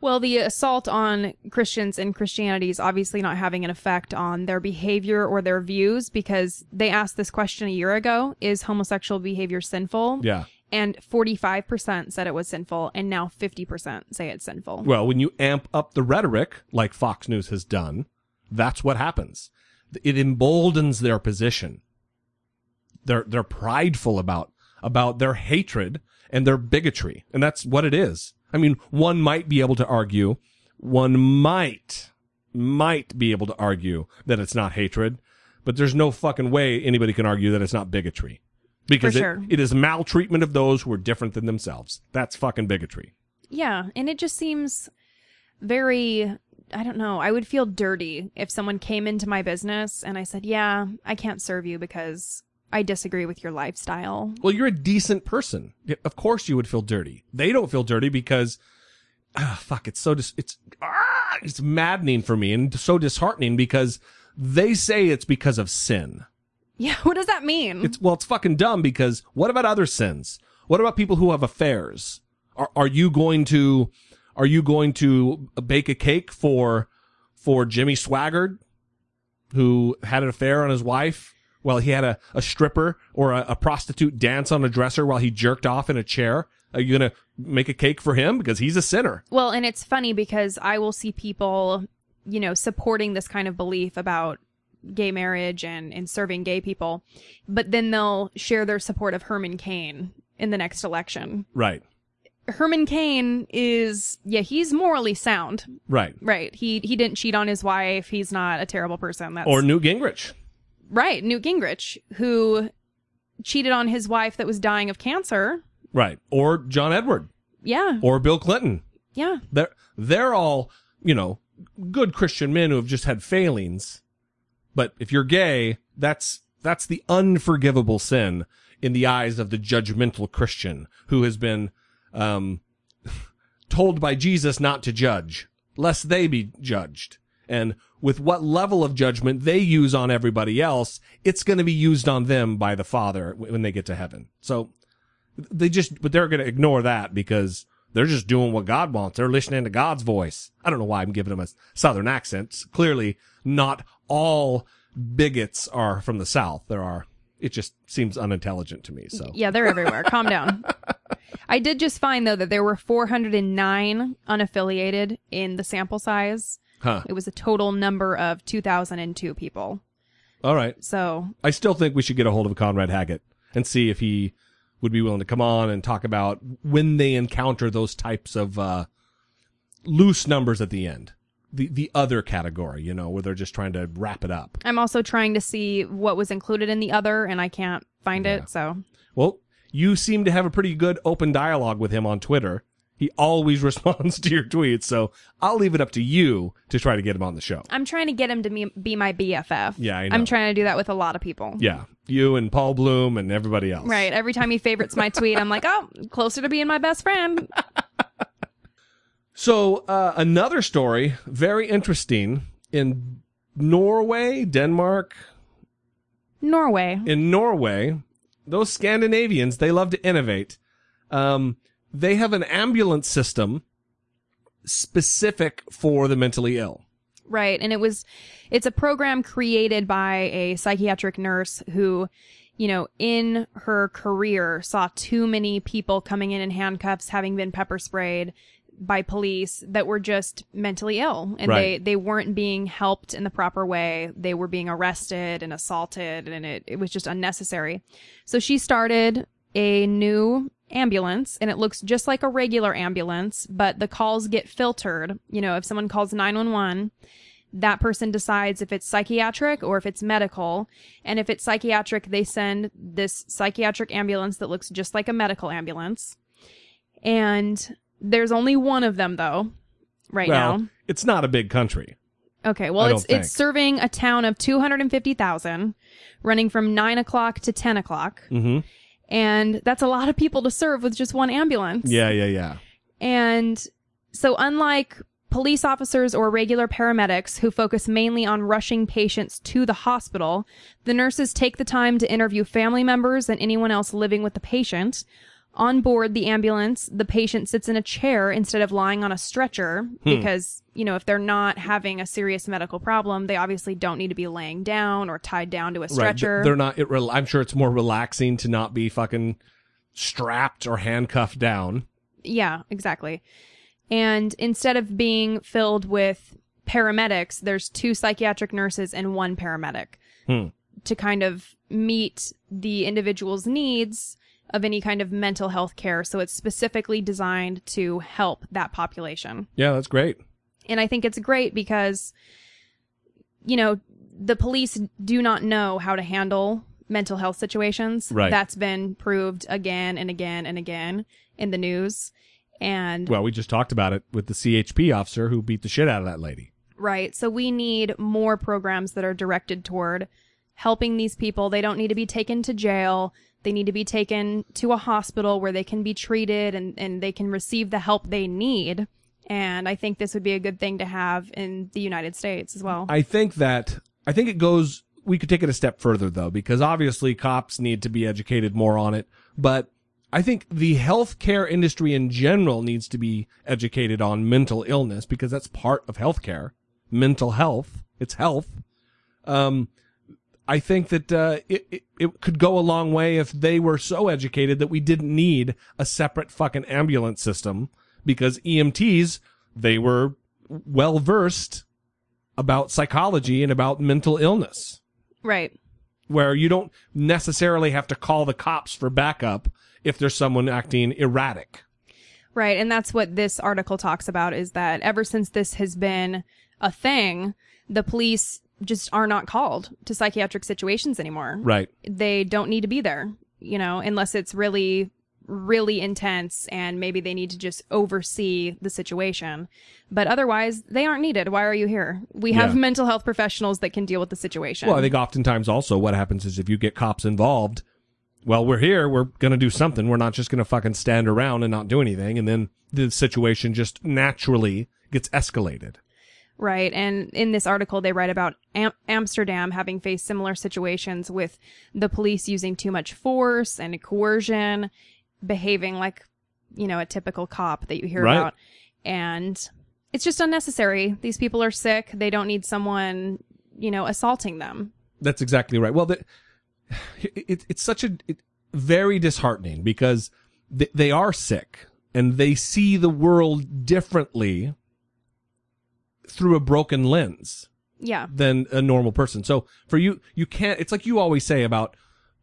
[0.00, 4.60] Well, the assault on Christians and Christianity is obviously not having an effect on their
[4.60, 9.60] behavior or their views because they asked this question a year ago Is homosexual behavior
[9.60, 10.20] sinful?
[10.22, 14.84] yeah And 45% said it was sinful, and now 50% say it's sinful.
[14.84, 18.06] Well, when you amp up the rhetoric, like Fox News has done,
[18.52, 19.50] that's what happens.
[20.04, 21.80] It emboldens their position.
[23.04, 24.52] They're they're prideful about
[24.82, 26.00] about their hatred
[26.30, 28.34] and their bigotry, and that's what it is.
[28.52, 30.36] I mean, one might be able to argue,
[30.76, 32.10] one might
[32.54, 35.18] might be able to argue that it's not hatred,
[35.64, 38.40] but there's no fucking way anybody can argue that it's not bigotry.
[38.86, 42.00] Because For it- it is maltreatment of those who are different than themselves.
[42.12, 43.12] That's fucking bigotry.
[43.50, 44.88] Yeah, and it just seems
[45.60, 46.38] very
[46.72, 47.18] I don't know.
[47.18, 51.14] I would feel dirty if someone came into my business and I said, "Yeah, I
[51.14, 52.42] can't serve you because
[52.72, 55.74] I disagree with your lifestyle." Well, you're a decent person.
[56.04, 57.24] Of course you would feel dirty.
[57.32, 58.58] They don't feel dirty because,
[59.36, 64.00] ah, fuck, it's so, dis- it's, ah, it's maddening for me and so disheartening because
[64.36, 66.24] they say it's because of sin.
[66.76, 67.84] Yeah, what does that mean?
[67.84, 70.38] It's, well, it's fucking dumb because what about other sins?
[70.68, 72.20] What about people who have affairs?
[72.56, 73.90] Are, are you going to,
[74.36, 76.88] are you going to bake a cake for,
[77.34, 78.58] for Jimmy Swaggart,
[79.54, 81.34] who had an affair on his wife?
[81.68, 85.18] Well, he had a, a stripper or a, a prostitute dance on a dresser while
[85.18, 86.46] he jerked off in a chair.
[86.72, 88.38] Are you going to make a cake for him?
[88.38, 89.22] Because he's a sinner.
[89.28, 91.84] Well, and it's funny because I will see people,
[92.24, 94.38] you know, supporting this kind of belief about
[94.94, 97.04] gay marriage and, and serving gay people,
[97.46, 101.44] but then they'll share their support of Herman Cain in the next election.
[101.52, 101.82] Right.
[102.48, 105.66] Herman Cain is, yeah, he's morally sound.
[105.86, 106.14] Right.
[106.22, 106.54] Right.
[106.54, 108.08] He he didn't cheat on his wife.
[108.08, 109.34] He's not a terrible person.
[109.34, 110.32] That's Or Newt Gingrich.
[110.90, 111.22] Right.
[111.22, 112.70] Newt Gingrich, who
[113.44, 115.64] cheated on his wife that was dying of cancer.
[115.92, 116.18] Right.
[116.30, 117.28] Or John Edward.
[117.62, 117.98] Yeah.
[118.02, 118.82] Or Bill Clinton.
[119.14, 119.38] Yeah.
[119.52, 120.70] They're, they're all,
[121.02, 121.38] you know,
[121.90, 124.02] good Christian men who have just had failings.
[124.74, 128.44] But if you're gay, that's, that's the unforgivable sin
[128.80, 131.70] in the eyes of the judgmental Christian who has been,
[132.12, 132.60] um,
[133.68, 137.18] told by Jesus not to judge, lest they be judged.
[137.48, 141.72] And with what level of judgment they use on everybody else, it's going to be
[141.72, 144.28] used on them by the Father when they get to heaven.
[144.40, 144.72] So
[145.36, 149.16] they just, but they're going to ignore that because they're just doing what God wants.
[149.16, 150.50] They're listening to God's voice.
[150.64, 152.64] I don't know why I'm giving them a southern accent.
[152.72, 154.66] Clearly, not all
[155.16, 156.62] bigots are from the South.
[156.68, 157.06] There are.
[157.40, 159.06] It just seems unintelligent to me.
[159.08, 160.02] So Yeah, they're everywhere.
[160.02, 160.64] Calm down.
[161.48, 166.58] I did just find though that there were 409 unaffiliated in the sample size.
[166.80, 167.02] Huh.
[167.08, 169.80] It was a total number of 2002 people.
[170.44, 170.82] All right.
[170.84, 173.22] So, I still think we should get a hold of Conrad Hackett
[173.54, 174.32] and see if he
[174.80, 178.58] would be willing to come on and talk about when they encounter those types of
[178.58, 178.84] uh,
[179.84, 181.12] loose numbers at the end.
[181.52, 184.58] The the other category, you know, where they're just trying to wrap it up.
[184.66, 188.26] I'm also trying to see what was included in the other and I can't find
[188.26, 188.34] Yeah.
[188.36, 188.50] it.
[188.50, 188.76] So,
[189.14, 189.38] Well,
[189.72, 192.64] you seem to have a pretty good open dialogue with him on Twitter.
[192.98, 196.96] He always responds to your tweets, so I'll leave it up to you to try
[196.96, 197.62] to get him on the show.
[197.70, 199.74] I'm trying to get him to be, be my BFF.
[199.78, 200.14] Yeah, I know.
[200.14, 201.56] I'm trying to do that with a lot of people.
[201.60, 203.88] Yeah, you and Paul Bloom and everybody else.
[203.88, 204.12] Right.
[204.12, 207.48] Every time he favorites my tweet, I'm like, oh, closer to being my best friend.
[209.34, 212.42] So uh, another story, very interesting,
[212.72, 213.22] in
[213.54, 215.14] Norway, Denmark,
[216.40, 217.00] Norway.
[217.06, 218.00] in Norway,
[218.46, 220.58] those Scandinavians, they love to innovate.
[221.12, 221.56] Um,
[221.92, 223.62] they have an ambulance system
[224.64, 226.82] specific for the mentally ill.
[227.26, 227.60] Right.
[227.60, 228.04] And it was,
[228.50, 232.08] it's a program created by a psychiatric nurse who,
[232.56, 237.52] you know, in her career saw too many people coming in in handcuffs, having been
[237.52, 238.32] pepper sprayed
[238.80, 243.30] by police that were just mentally ill and they, they weren't being helped in the
[243.30, 244.10] proper way.
[244.16, 247.82] They were being arrested and assaulted and it, it was just unnecessary.
[248.24, 253.78] So she started a new ambulance and it looks just like a regular ambulance, but
[253.78, 255.18] the calls get filtered.
[255.30, 256.90] You know, if someone calls 911,
[257.52, 260.68] that person decides if it's psychiatric or if it's medical.
[261.04, 265.50] And if it's psychiatric, they send this psychiatric ambulance that looks just like a medical
[265.50, 266.16] ambulance.
[267.02, 269.52] And there's only one of them though,
[270.10, 270.68] right well, now.
[270.86, 271.96] it's not a big country.
[272.44, 273.20] Okay, well, it's think.
[273.20, 275.74] it's serving a town of two hundred and fifty thousand,
[276.22, 278.60] running from nine o'clock to ten o'clock, Mm-hmm.
[279.08, 281.90] And that's a lot of people to serve with just one ambulance.
[281.90, 282.56] Yeah, yeah, yeah.
[283.00, 283.64] And
[284.12, 284.96] so, unlike
[285.30, 290.46] police officers or regular paramedics who focus mainly on rushing patients to the hospital,
[290.84, 294.40] the nurses take the time to interview family members and anyone else living with the
[294.40, 295.04] patient.
[295.54, 299.18] On board the ambulance, the patient sits in a chair instead of lying on a
[299.18, 303.98] stretcher because, you know, if they're not having a serious medical problem, they obviously don't
[303.98, 305.90] need to be laying down or tied down to a Right.
[305.90, 306.42] stretcher.
[306.44, 306.78] They're not.
[306.78, 309.34] It, I'm sure it's more relaxing to not be fucking
[309.94, 311.86] strapped or handcuffed down.
[312.22, 313.20] Yeah, exactly.
[313.90, 316.36] And instead of being filled with
[316.68, 319.86] paramedics, there's two psychiatric nurses and one paramedic
[320.26, 320.48] Hmm.
[320.84, 324.16] to kind of meet the individual's needs
[324.50, 326.02] of any kind of mental health care.
[326.04, 329.46] So it's specifically designed to help that population.
[329.56, 330.16] Yeah, that's great.
[330.68, 332.12] And I think it's great because,
[333.44, 333.80] you know,
[334.18, 338.10] the police do not know how to handle mental health situations.
[338.10, 338.30] Right.
[338.30, 341.04] That's been proved again and again and again
[341.36, 342.12] in the news.
[342.60, 345.88] And Well, we just talked about it with the CHP officer who beat the shit
[345.88, 346.52] out of that lady.
[346.76, 347.14] right.
[347.14, 350.08] So we need more programs that are directed toward
[350.54, 351.50] helping these people.
[351.50, 353.14] They don't need to be taken to jail.
[353.42, 357.02] They need to be taken to a hospital where they can be treated and, and
[357.02, 358.88] they can receive the help they need.
[359.28, 362.56] And I think this would be a good thing to have in the United States
[362.56, 362.86] as well.
[362.88, 364.82] I think that I think it goes.
[365.04, 368.54] We could take it a step further though, because obviously cops need to be educated
[368.54, 369.08] more on it.
[369.36, 369.70] But
[370.12, 375.30] I think the healthcare industry in general needs to be educated on mental illness because
[375.30, 376.52] that's part of healthcare.
[376.90, 378.48] Mental health, it's health.
[379.26, 379.68] Um,
[380.48, 383.76] I think that uh, it, it it could go a long way if they were
[383.76, 387.68] so educated that we didn't need a separate fucking ambulance system
[388.06, 389.20] because EMTs
[389.54, 390.14] they were
[390.48, 391.64] well versed
[392.38, 394.80] about psychology and about mental illness
[395.22, 395.52] right.
[396.06, 399.48] where you don't necessarily have to call the cops for backup
[399.84, 401.64] if there's someone acting erratic.
[402.34, 402.56] Right.
[402.56, 406.22] And that's what this article talks about is that ever since this has been
[406.60, 407.34] a thing,
[407.68, 411.38] the police just are not called to psychiatric situations anymore.
[411.40, 411.68] Right.
[411.88, 414.90] They don't need to be there, you know, unless it's really,
[415.26, 419.46] really intense and maybe they need to just oversee the situation.
[419.90, 421.28] But otherwise, they aren't needed.
[421.28, 422.00] Why are you here?
[422.12, 422.60] We have Yeah.
[422.60, 424.68] mental health professionals that can deal with the situation.
[424.68, 427.62] Well, I think oftentimes also what happens is if you get cops involved,
[428.24, 429.88] well, we're here, we're going to do something.
[429.88, 432.18] We're not just going to fucking stand around and not do anything.
[432.18, 435.76] And then the situation just naturally gets escalated.
[436.38, 436.72] Right.
[436.72, 441.38] And in this article, they write about Am- Amsterdam having faced similar situations with
[441.74, 444.70] the police using too much force and coercion,
[445.24, 446.04] behaving like
[446.54, 448.16] you know, a typical cop that you hear Right.
[448.16, 448.34] about.
[448.84, 449.48] And
[449.92, 450.96] it's just unnecessary.
[451.00, 451.90] These people are sick.
[451.92, 453.22] They don't need someone,
[453.56, 454.72] you know, assaulting them.
[455.00, 455.72] That's exactly right.
[455.74, 456.00] Well, the,
[457.02, 458.18] it, it's such a it,
[458.52, 460.10] very disheartening because
[460.50, 464.54] they, they are sick and they see the world differently
[466.10, 467.48] through a broken lens
[467.80, 468.06] Yeah.
[468.12, 469.24] than a normal person.
[469.24, 470.58] So for you, you can't.
[470.60, 471.76] It's like you always say about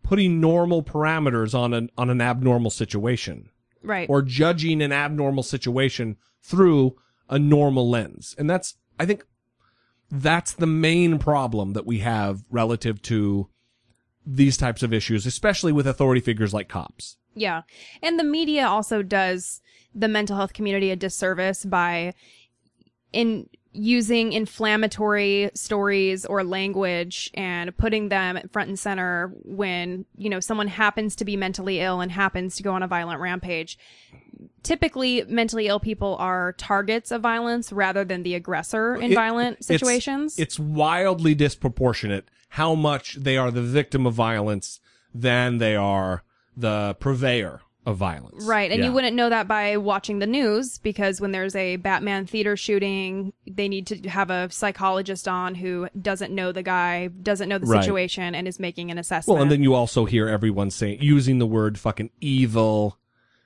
[0.03, 3.49] putting normal parameters on an on an abnormal situation
[3.81, 4.09] Right.
[4.09, 6.95] or judging an abnormal situation through
[7.29, 8.35] a normal lens.
[8.37, 9.25] And that's, I think
[10.11, 13.49] that's the main problem that we have relative to
[14.27, 17.17] these types of issues, especially with authority figures like cops.
[17.35, 17.63] Yeah.
[18.01, 19.61] And the media also does
[19.93, 22.13] the mental health community a disservice by
[23.11, 30.39] in using inflammatory stories or language and putting them front and center when, you know,
[30.39, 33.77] someone happens to be mentally ill and happens to go on a violent rampage.
[34.63, 39.59] Typically, mentally ill people are targets of violence rather than the aggressor in It- violent
[39.59, 40.39] it's- situations.
[40.39, 44.79] It's wildly disproportionate how much they are the victim of violence
[45.13, 46.23] than they are
[46.57, 48.45] the purveyor of violence.
[48.45, 48.71] Right.
[48.71, 48.87] And Yeah.
[48.87, 53.31] you wouldn't know that by watching the news because when there's a Batman theater shooting,
[53.45, 57.67] they need to have a psychologist on who doesn't know the guy, doesn't know the
[57.67, 57.83] Right.
[57.83, 59.35] situation, and is making an assessment.
[59.35, 62.97] Well, and then you also hear everyone saying, using the word fucking evil.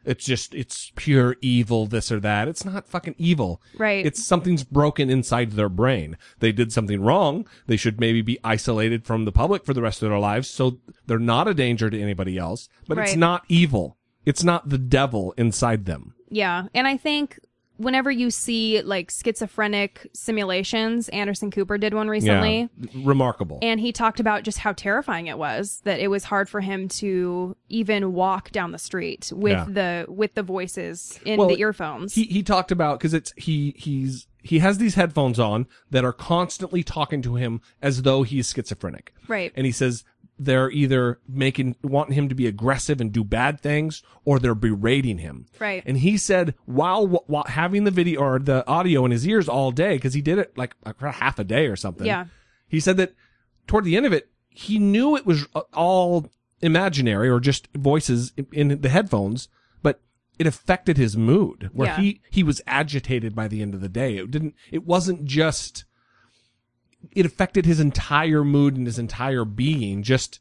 [0.06, 2.48] It's just, it's pure evil, this or that.
[2.48, 3.62] It's not fucking evil.
[3.78, 4.06] Right.
[4.06, 6.18] It's something's broken inside their brain.
[6.40, 7.46] They did something wrong.
[7.68, 10.80] They should maybe be isolated from the public for the rest of their lives so
[11.06, 12.70] they're not a danger to anybody else.
[12.88, 13.98] But it's not evil.
[14.26, 16.14] It's not the devil inside them.
[16.30, 16.66] yeah.
[16.74, 17.40] And I think
[17.78, 22.70] whenever you see like schizophrenic simulations, Anderson Cooper did one recently.
[22.78, 22.90] Yeah.
[23.06, 23.60] Remarkable.
[23.62, 26.90] And he talked about just how terrifying it was that it was hard for him
[26.90, 29.66] to even walk down the street with Yeah.
[29.70, 32.14] the with the voices in Well, the earphones.
[32.14, 36.14] He he talked about because it's he he's he has these headphones on that are
[36.14, 39.14] constantly talking to him as though he's schizophrenic.
[39.30, 39.52] Right.
[39.56, 40.04] And he says
[40.42, 45.18] they're either making wanting him to be aggressive and do bad things or they're berating
[45.18, 45.46] him.
[45.60, 45.84] Right.
[45.86, 49.72] And he said while while having the video or the audio in his ears all
[49.72, 52.08] day because he did it like a half a day or something.
[52.08, 52.26] Yeah.
[52.68, 53.14] He said that
[53.68, 56.32] toward the end of it he knew it was uh, all
[56.62, 59.48] imaginary or just voices in, in the headphones,
[59.82, 60.02] but
[60.38, 61.98] it affected his mood where Yeah.
[62.00, 64.18] he he was agitated by the end of the day.
[64.18, 65.84] It didn't it wasn't just
[67.14, 70.40] it affected his entire mood and his entire being just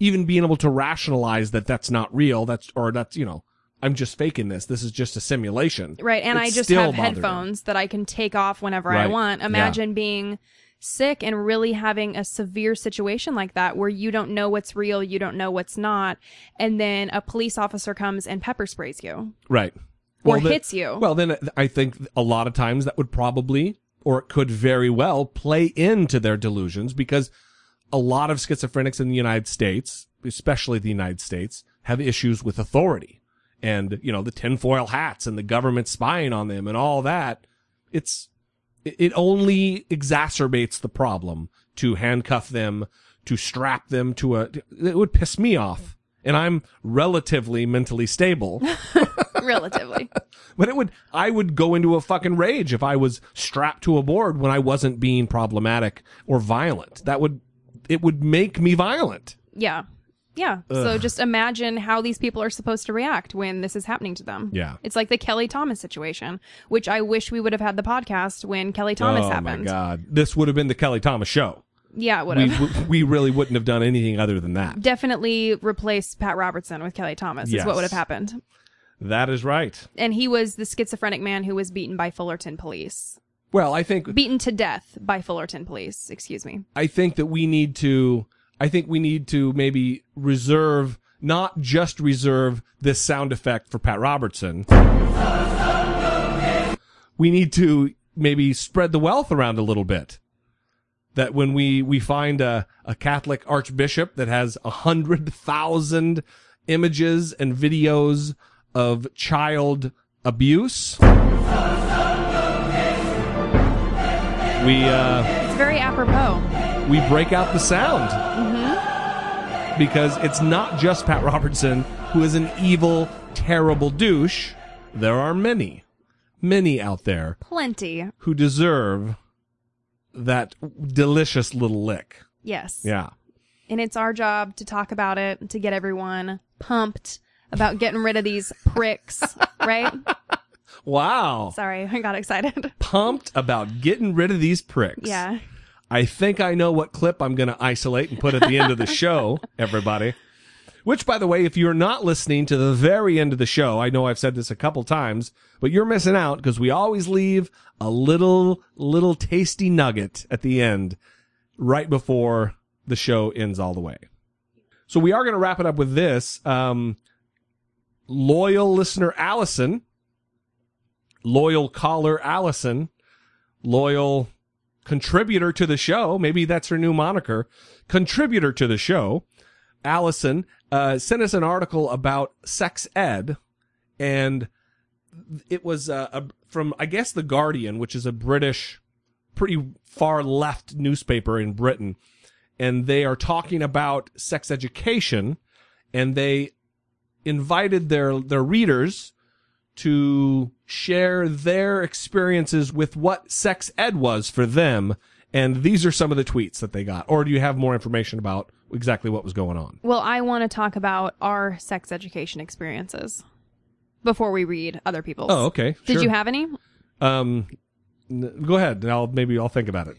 [0.00, 3.42] even being able to rationalize that that's not real that's or that's you know
[3.80, 4.66] I'm just faking this.
[4.66, 5.96] This is just a simulation.
[6.00, 6.24] Right.
[6.24, 7.04] And It I just have bothered him.
[7.14, 9.10] headphones that I can take off whenever I Right.
[9.10, 9.40] want.
[9.40, 9.46] Yeah.
[9.46, 10.40] Imagine being
[10.80, 15.00] sick and really having a severe situation like that where you don't know what's real,
[15.00, 16.18] you don't know what's not,
[16.58, 19.32] and then a police officer comes and pepper sprays you.
[19.48, 19.72] Right.
[20.24, 20.98] Or then- hits you.
[21.00, 23.78] Well, then I think a lot of times that would probably,
[24.08, 27.30] or it could very well play into their delusions because
[27.92, 32.58] a lot of schizophrenics in the United States, especially the United States, have issues with
[32.58, 33.20] authority
[33.62, 37.46] and, you know, the tinfoil hats and the government spying on them and all that.
[37.92, 38.30] It's,
[38.82, 42.86] it only exacerbates the problem to handcuff them,
[43.26, 44.48] to strap them to a,
[44.82, 45.98] it would piss me off.
[46.24, 48.62] And I'm relatively mentally stable.
[49.48, 50.08] Relatively.
[50.56, 53.96] But it would, I would go into a fucking rage if I was strapped to
[53.96, 57.04] a board when I wasn't being problematic or violent.
[57.04, 57.40] That would,
[57.88, 59.36] it would make me violent.
[59.54, 59.84] yeah.
[60.34, 60.58] Yeah.
[60.70, 64.22] So just imagine how these people are supposed to react when this is happening to
[64.22, 64.50] them.
[64.52, 64.76] Yeah.
[64.84, 66.38] It's like the Kelly Thomas situation,
[66.68, 69.64] which I wish we would have had the podcast when Kelly Thomas oh happened.
[69.64, 70.04] my God.
[70.08, 71.64] This would have been the Kelly Thomas show.
[71.92, 72.88] Yeah, it would We, have.
[72.88, 74.78] we really wouldn't have done anything other than that.
[74.80, 78.40] Definitely replace Pat Robertson with Kelly Thomas is what would have happened.
[79.00, 79.86] That is right.
[79.96, 83.18] And he was the schizophrenic man who was beaten by Fullerton police.
[83.52, 86.64] Well, I think, Beaten to death by Fullerton police, excuse me.
[86.76, 88.26] I think that we need to,
[88.60, 94.00] I think we need to maybe reserve, not just reserve this sound effect for Pat
[94.00, 94.66] Robertson.
[97.16, 100.18] We need to maybe spread the wealth around a little bit.
[101.14, 106.22] That when we, we find a, a Catholic archbishop that has a hundred thousand
[106.66, 108.34] images and videos
[108.78, 109.90] of child
[110.24, 111.06] abuse, we,
[114.84, 116.40] uh, It's very apropos.
[116.88, 118.08] we break out the sound.
[119.78, 124.52] Because it's not just Pat Robertson who is an evil, terrible douche.
[124.94, 125.84] There are many,
[126.40, 128.10] many out there Plenty.
[128.18, 129.16] who deserve
[130.14, 130.54] that
[130.92, 132.22] delicious little lick.
[132.42, 132.82] Yes.
[132.84, 133.10] Yeah.
[133.68, 137.18] And it's our job to talk about it, to get everyone pumped
[137.52, 139.92] about getting rid of these pricks, right?
[140.88, 141.52] Wow.
[141.54, 142.72] Sorry, I got excited.
[142.78, 145.06] Pumped about getting rid of these pricks.
[145.06, 145.38] Yeah.
[145.90, 148.72] I think I know what clip I'm going to isolate and put at the end
[148.72, 150.14] of the show, everybody.
[150.84, 153.78] Which, by the way, if you're not listening to the very end of the show,
[153.78, 155.30] I know I've said this a couple times,
[155.60, 160.62] but you're missing out because we always leave a little, little tasty nugget at the
[160.62, 160.96] end
[161.58, 162.54] right before
[162.86, 163.98] the show ends all the way.
[164.86, 166.40] So we are going to wrap it up with this.
[166.46, 166.96] Um,
[168.08, 169.82] loyal listener Allison,
[171.22, 172.88] loyal caller Allison,
[173.62, 174.28] loyal
[174.84, 176.18] contributor to the show.
[176.18, 177.48] Maybe that's her new moniker.
[177.86, 179.24] Contributor to the show.
[179.84, 183.36] Allison uh, sent us an article about sex ed,
[183.98, 184.48] and
[185.48, 188.80] it was uh, a, from I guess the Guardian, which is a British,
[189.34, 191.96] pretty far left newspaper in Britain,
[192.58, 195.36] and they are talking about sex education,
[195.92, 196.50] and they
[197.24, 199.12] invited their their readers
[199.76, 204.96] to share their experiences with what sex ed was for them.
[205.32, 207.04] And these are some of the tweets that they got.
[207.08, 209.78] Or do you have more information about exactly what was going on?
[209.82, 213.22] Well, I want to talk about our sex education experiences
[214.02, 215.30] before we read other people's.
[215.30, 215.76] Oh, okay.
[215.86, 216.02] Did Sure.
[216.02, 216.46] you have any?
[217.00, 217.46] Um,
[218.10, 218.84] go ahead.
[218.84, 219.96] I'll maybe I'll think about it.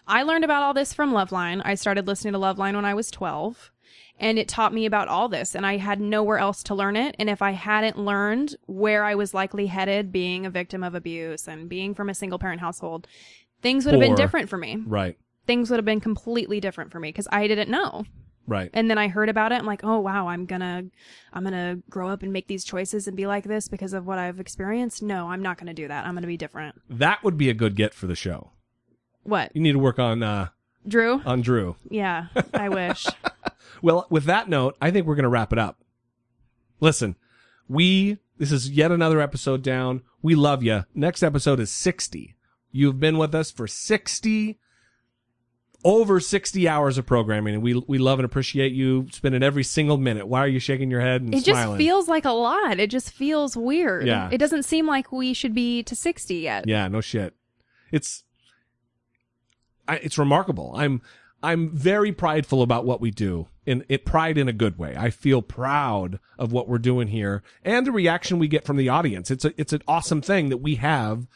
[0.07, 1.61] I learned about all this from Loveline.
[1.65, 3.71] I started listening to Loveline when I was 12,
[4.19, 7.15] and it taught me about all this, and I had nowhere else to learn it.
[7.19, 11.47] And if I hadn't learned where I was likely headed, being a victim of abuse
[11.47, 13.07] and being from a single parent household,
[13.61, 14.81] things would have been different for me.
[14.85, 18.05] right, Things would have been completely different for me because I didn't know.
[18.47, 18.69] right.
[18.73, 19.55] And then I heard about it.
[19.55, 20.83] I'm like, oh wow, I'm gonna,
[21.33, 24.17] I'm gonna grow up and make these choices and be like this because of what
[24.17, 25.03] I've experienced.
[25.03, 26.05] No, I'm not gonna do that.
[26.05, 26.75] I'm gonna be different.
[26.89, 28.51] that would be a good get for the show.
[29.23, 30.49] What, You need to work on, uh,
[30.87, 31.21] Drew?
[31.25, 31.75] on Drew.
[31.89, 33.05] Yeah, I wish.
[33.85, 35.83] Well, with that note, I think we're going to wrap it up.
[36.79, 37.15] Listen,
[37.67, 40.01] we, this is yet another episode down.
[40.23, 40.85] We love you.
[40.95, 42.35] Next episode is 60.
[42.71, 44.57] You've been with us for 60,
[45.83, 49.97] over 60 hours of programming, and we, we love and appreciate you spending every single
[49.97, 50.27] minute.
[50.27, 52.79] Why are you shaking your head and It just feels like a lot.
[52.79, 54.07] It just feels weird.
[54.07, 54.29] Yeah.
[54.31, 56.67] It doesn't seem like we should be to 60 yet.
[56.67, 57.35] Yeah, no shit.
[57.91, 58.23] It's
[59.87, 60.73] I, it's remarkable.
[60.75, 61.03] I'm
[61.45, 63.47] I'm very prideful about what we do.
[63.65, 64.95] In it pride in a good way.
[64.95, 68.89] I feel proud of what we're doing here and the reaction we get from the
[68.89, 69.31] audience.
[69.31, 71.27] It's a it's an awesome thing that we have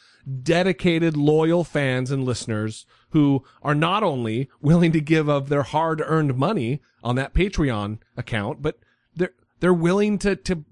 [0.44, 6.38] dedicated loyal fans and listeners who are not only willing to give of their hard-earned
[6.38, 8.78] money on that Patreon account, but
[9.16, 10.66] they're they're willing to to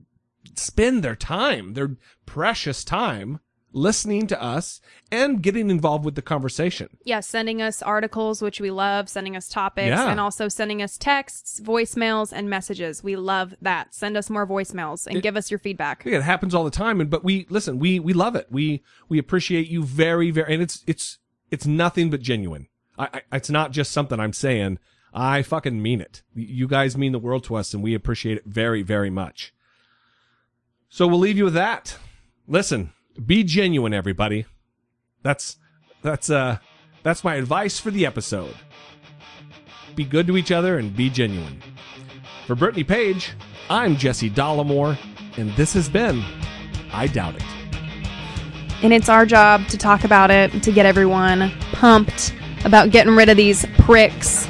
[0.56, 3.40] spend their time, their precious time,
[3.78, 6.90] listening to us and getting involved with the conversation.
[7.04, 10.10] Yeah, sending us articles, which we love, sending us topics, Yeah.
[10.10, 13.04] and also sending us texts, voicemails, and messages.
[13.04, 13.94] We love that.
[13.94, 16.04] Send us more voicemails and give us your feedback.
[16.06, 17.80] Yeah, it happens all the time, and but we listen.
[17.80, 18.48] We we love it.
[18.50, 21.20] We we appreciate you very very, and it's it's
[21.52, 22.68] it's nothing but genuine.
[22.98, 24.80] I, I it's not just something I'm saying.
[25.14, 26.22] I fucking mean it.
[26.36, 29.54] You guys mean the world to us, and we appreciate it very very much.
[30.90, 31.98] So we'll leave you with that.
[32.48, 32.94] Listen,
[33.26, 34.46] be genuine, everybody.
[35.24, 35.58] That's
[36.02, 36.58] that's uh
[37.04, 38.56] that's my advice for the episode.
[39.96, 41.62] Be good to each other and be genuine.
[42.46, 43.34] For Brittany Page,
[43.70, 44.98] I'm Jesse Dollemore,
[45.38, 46.24] and this has been
[46.92, 47.44] I Doubt It.
[48.84, 53.28] And it's our job to talk about it, to get everyone pumped about getting rid
[53.28, 54.48] of these pricks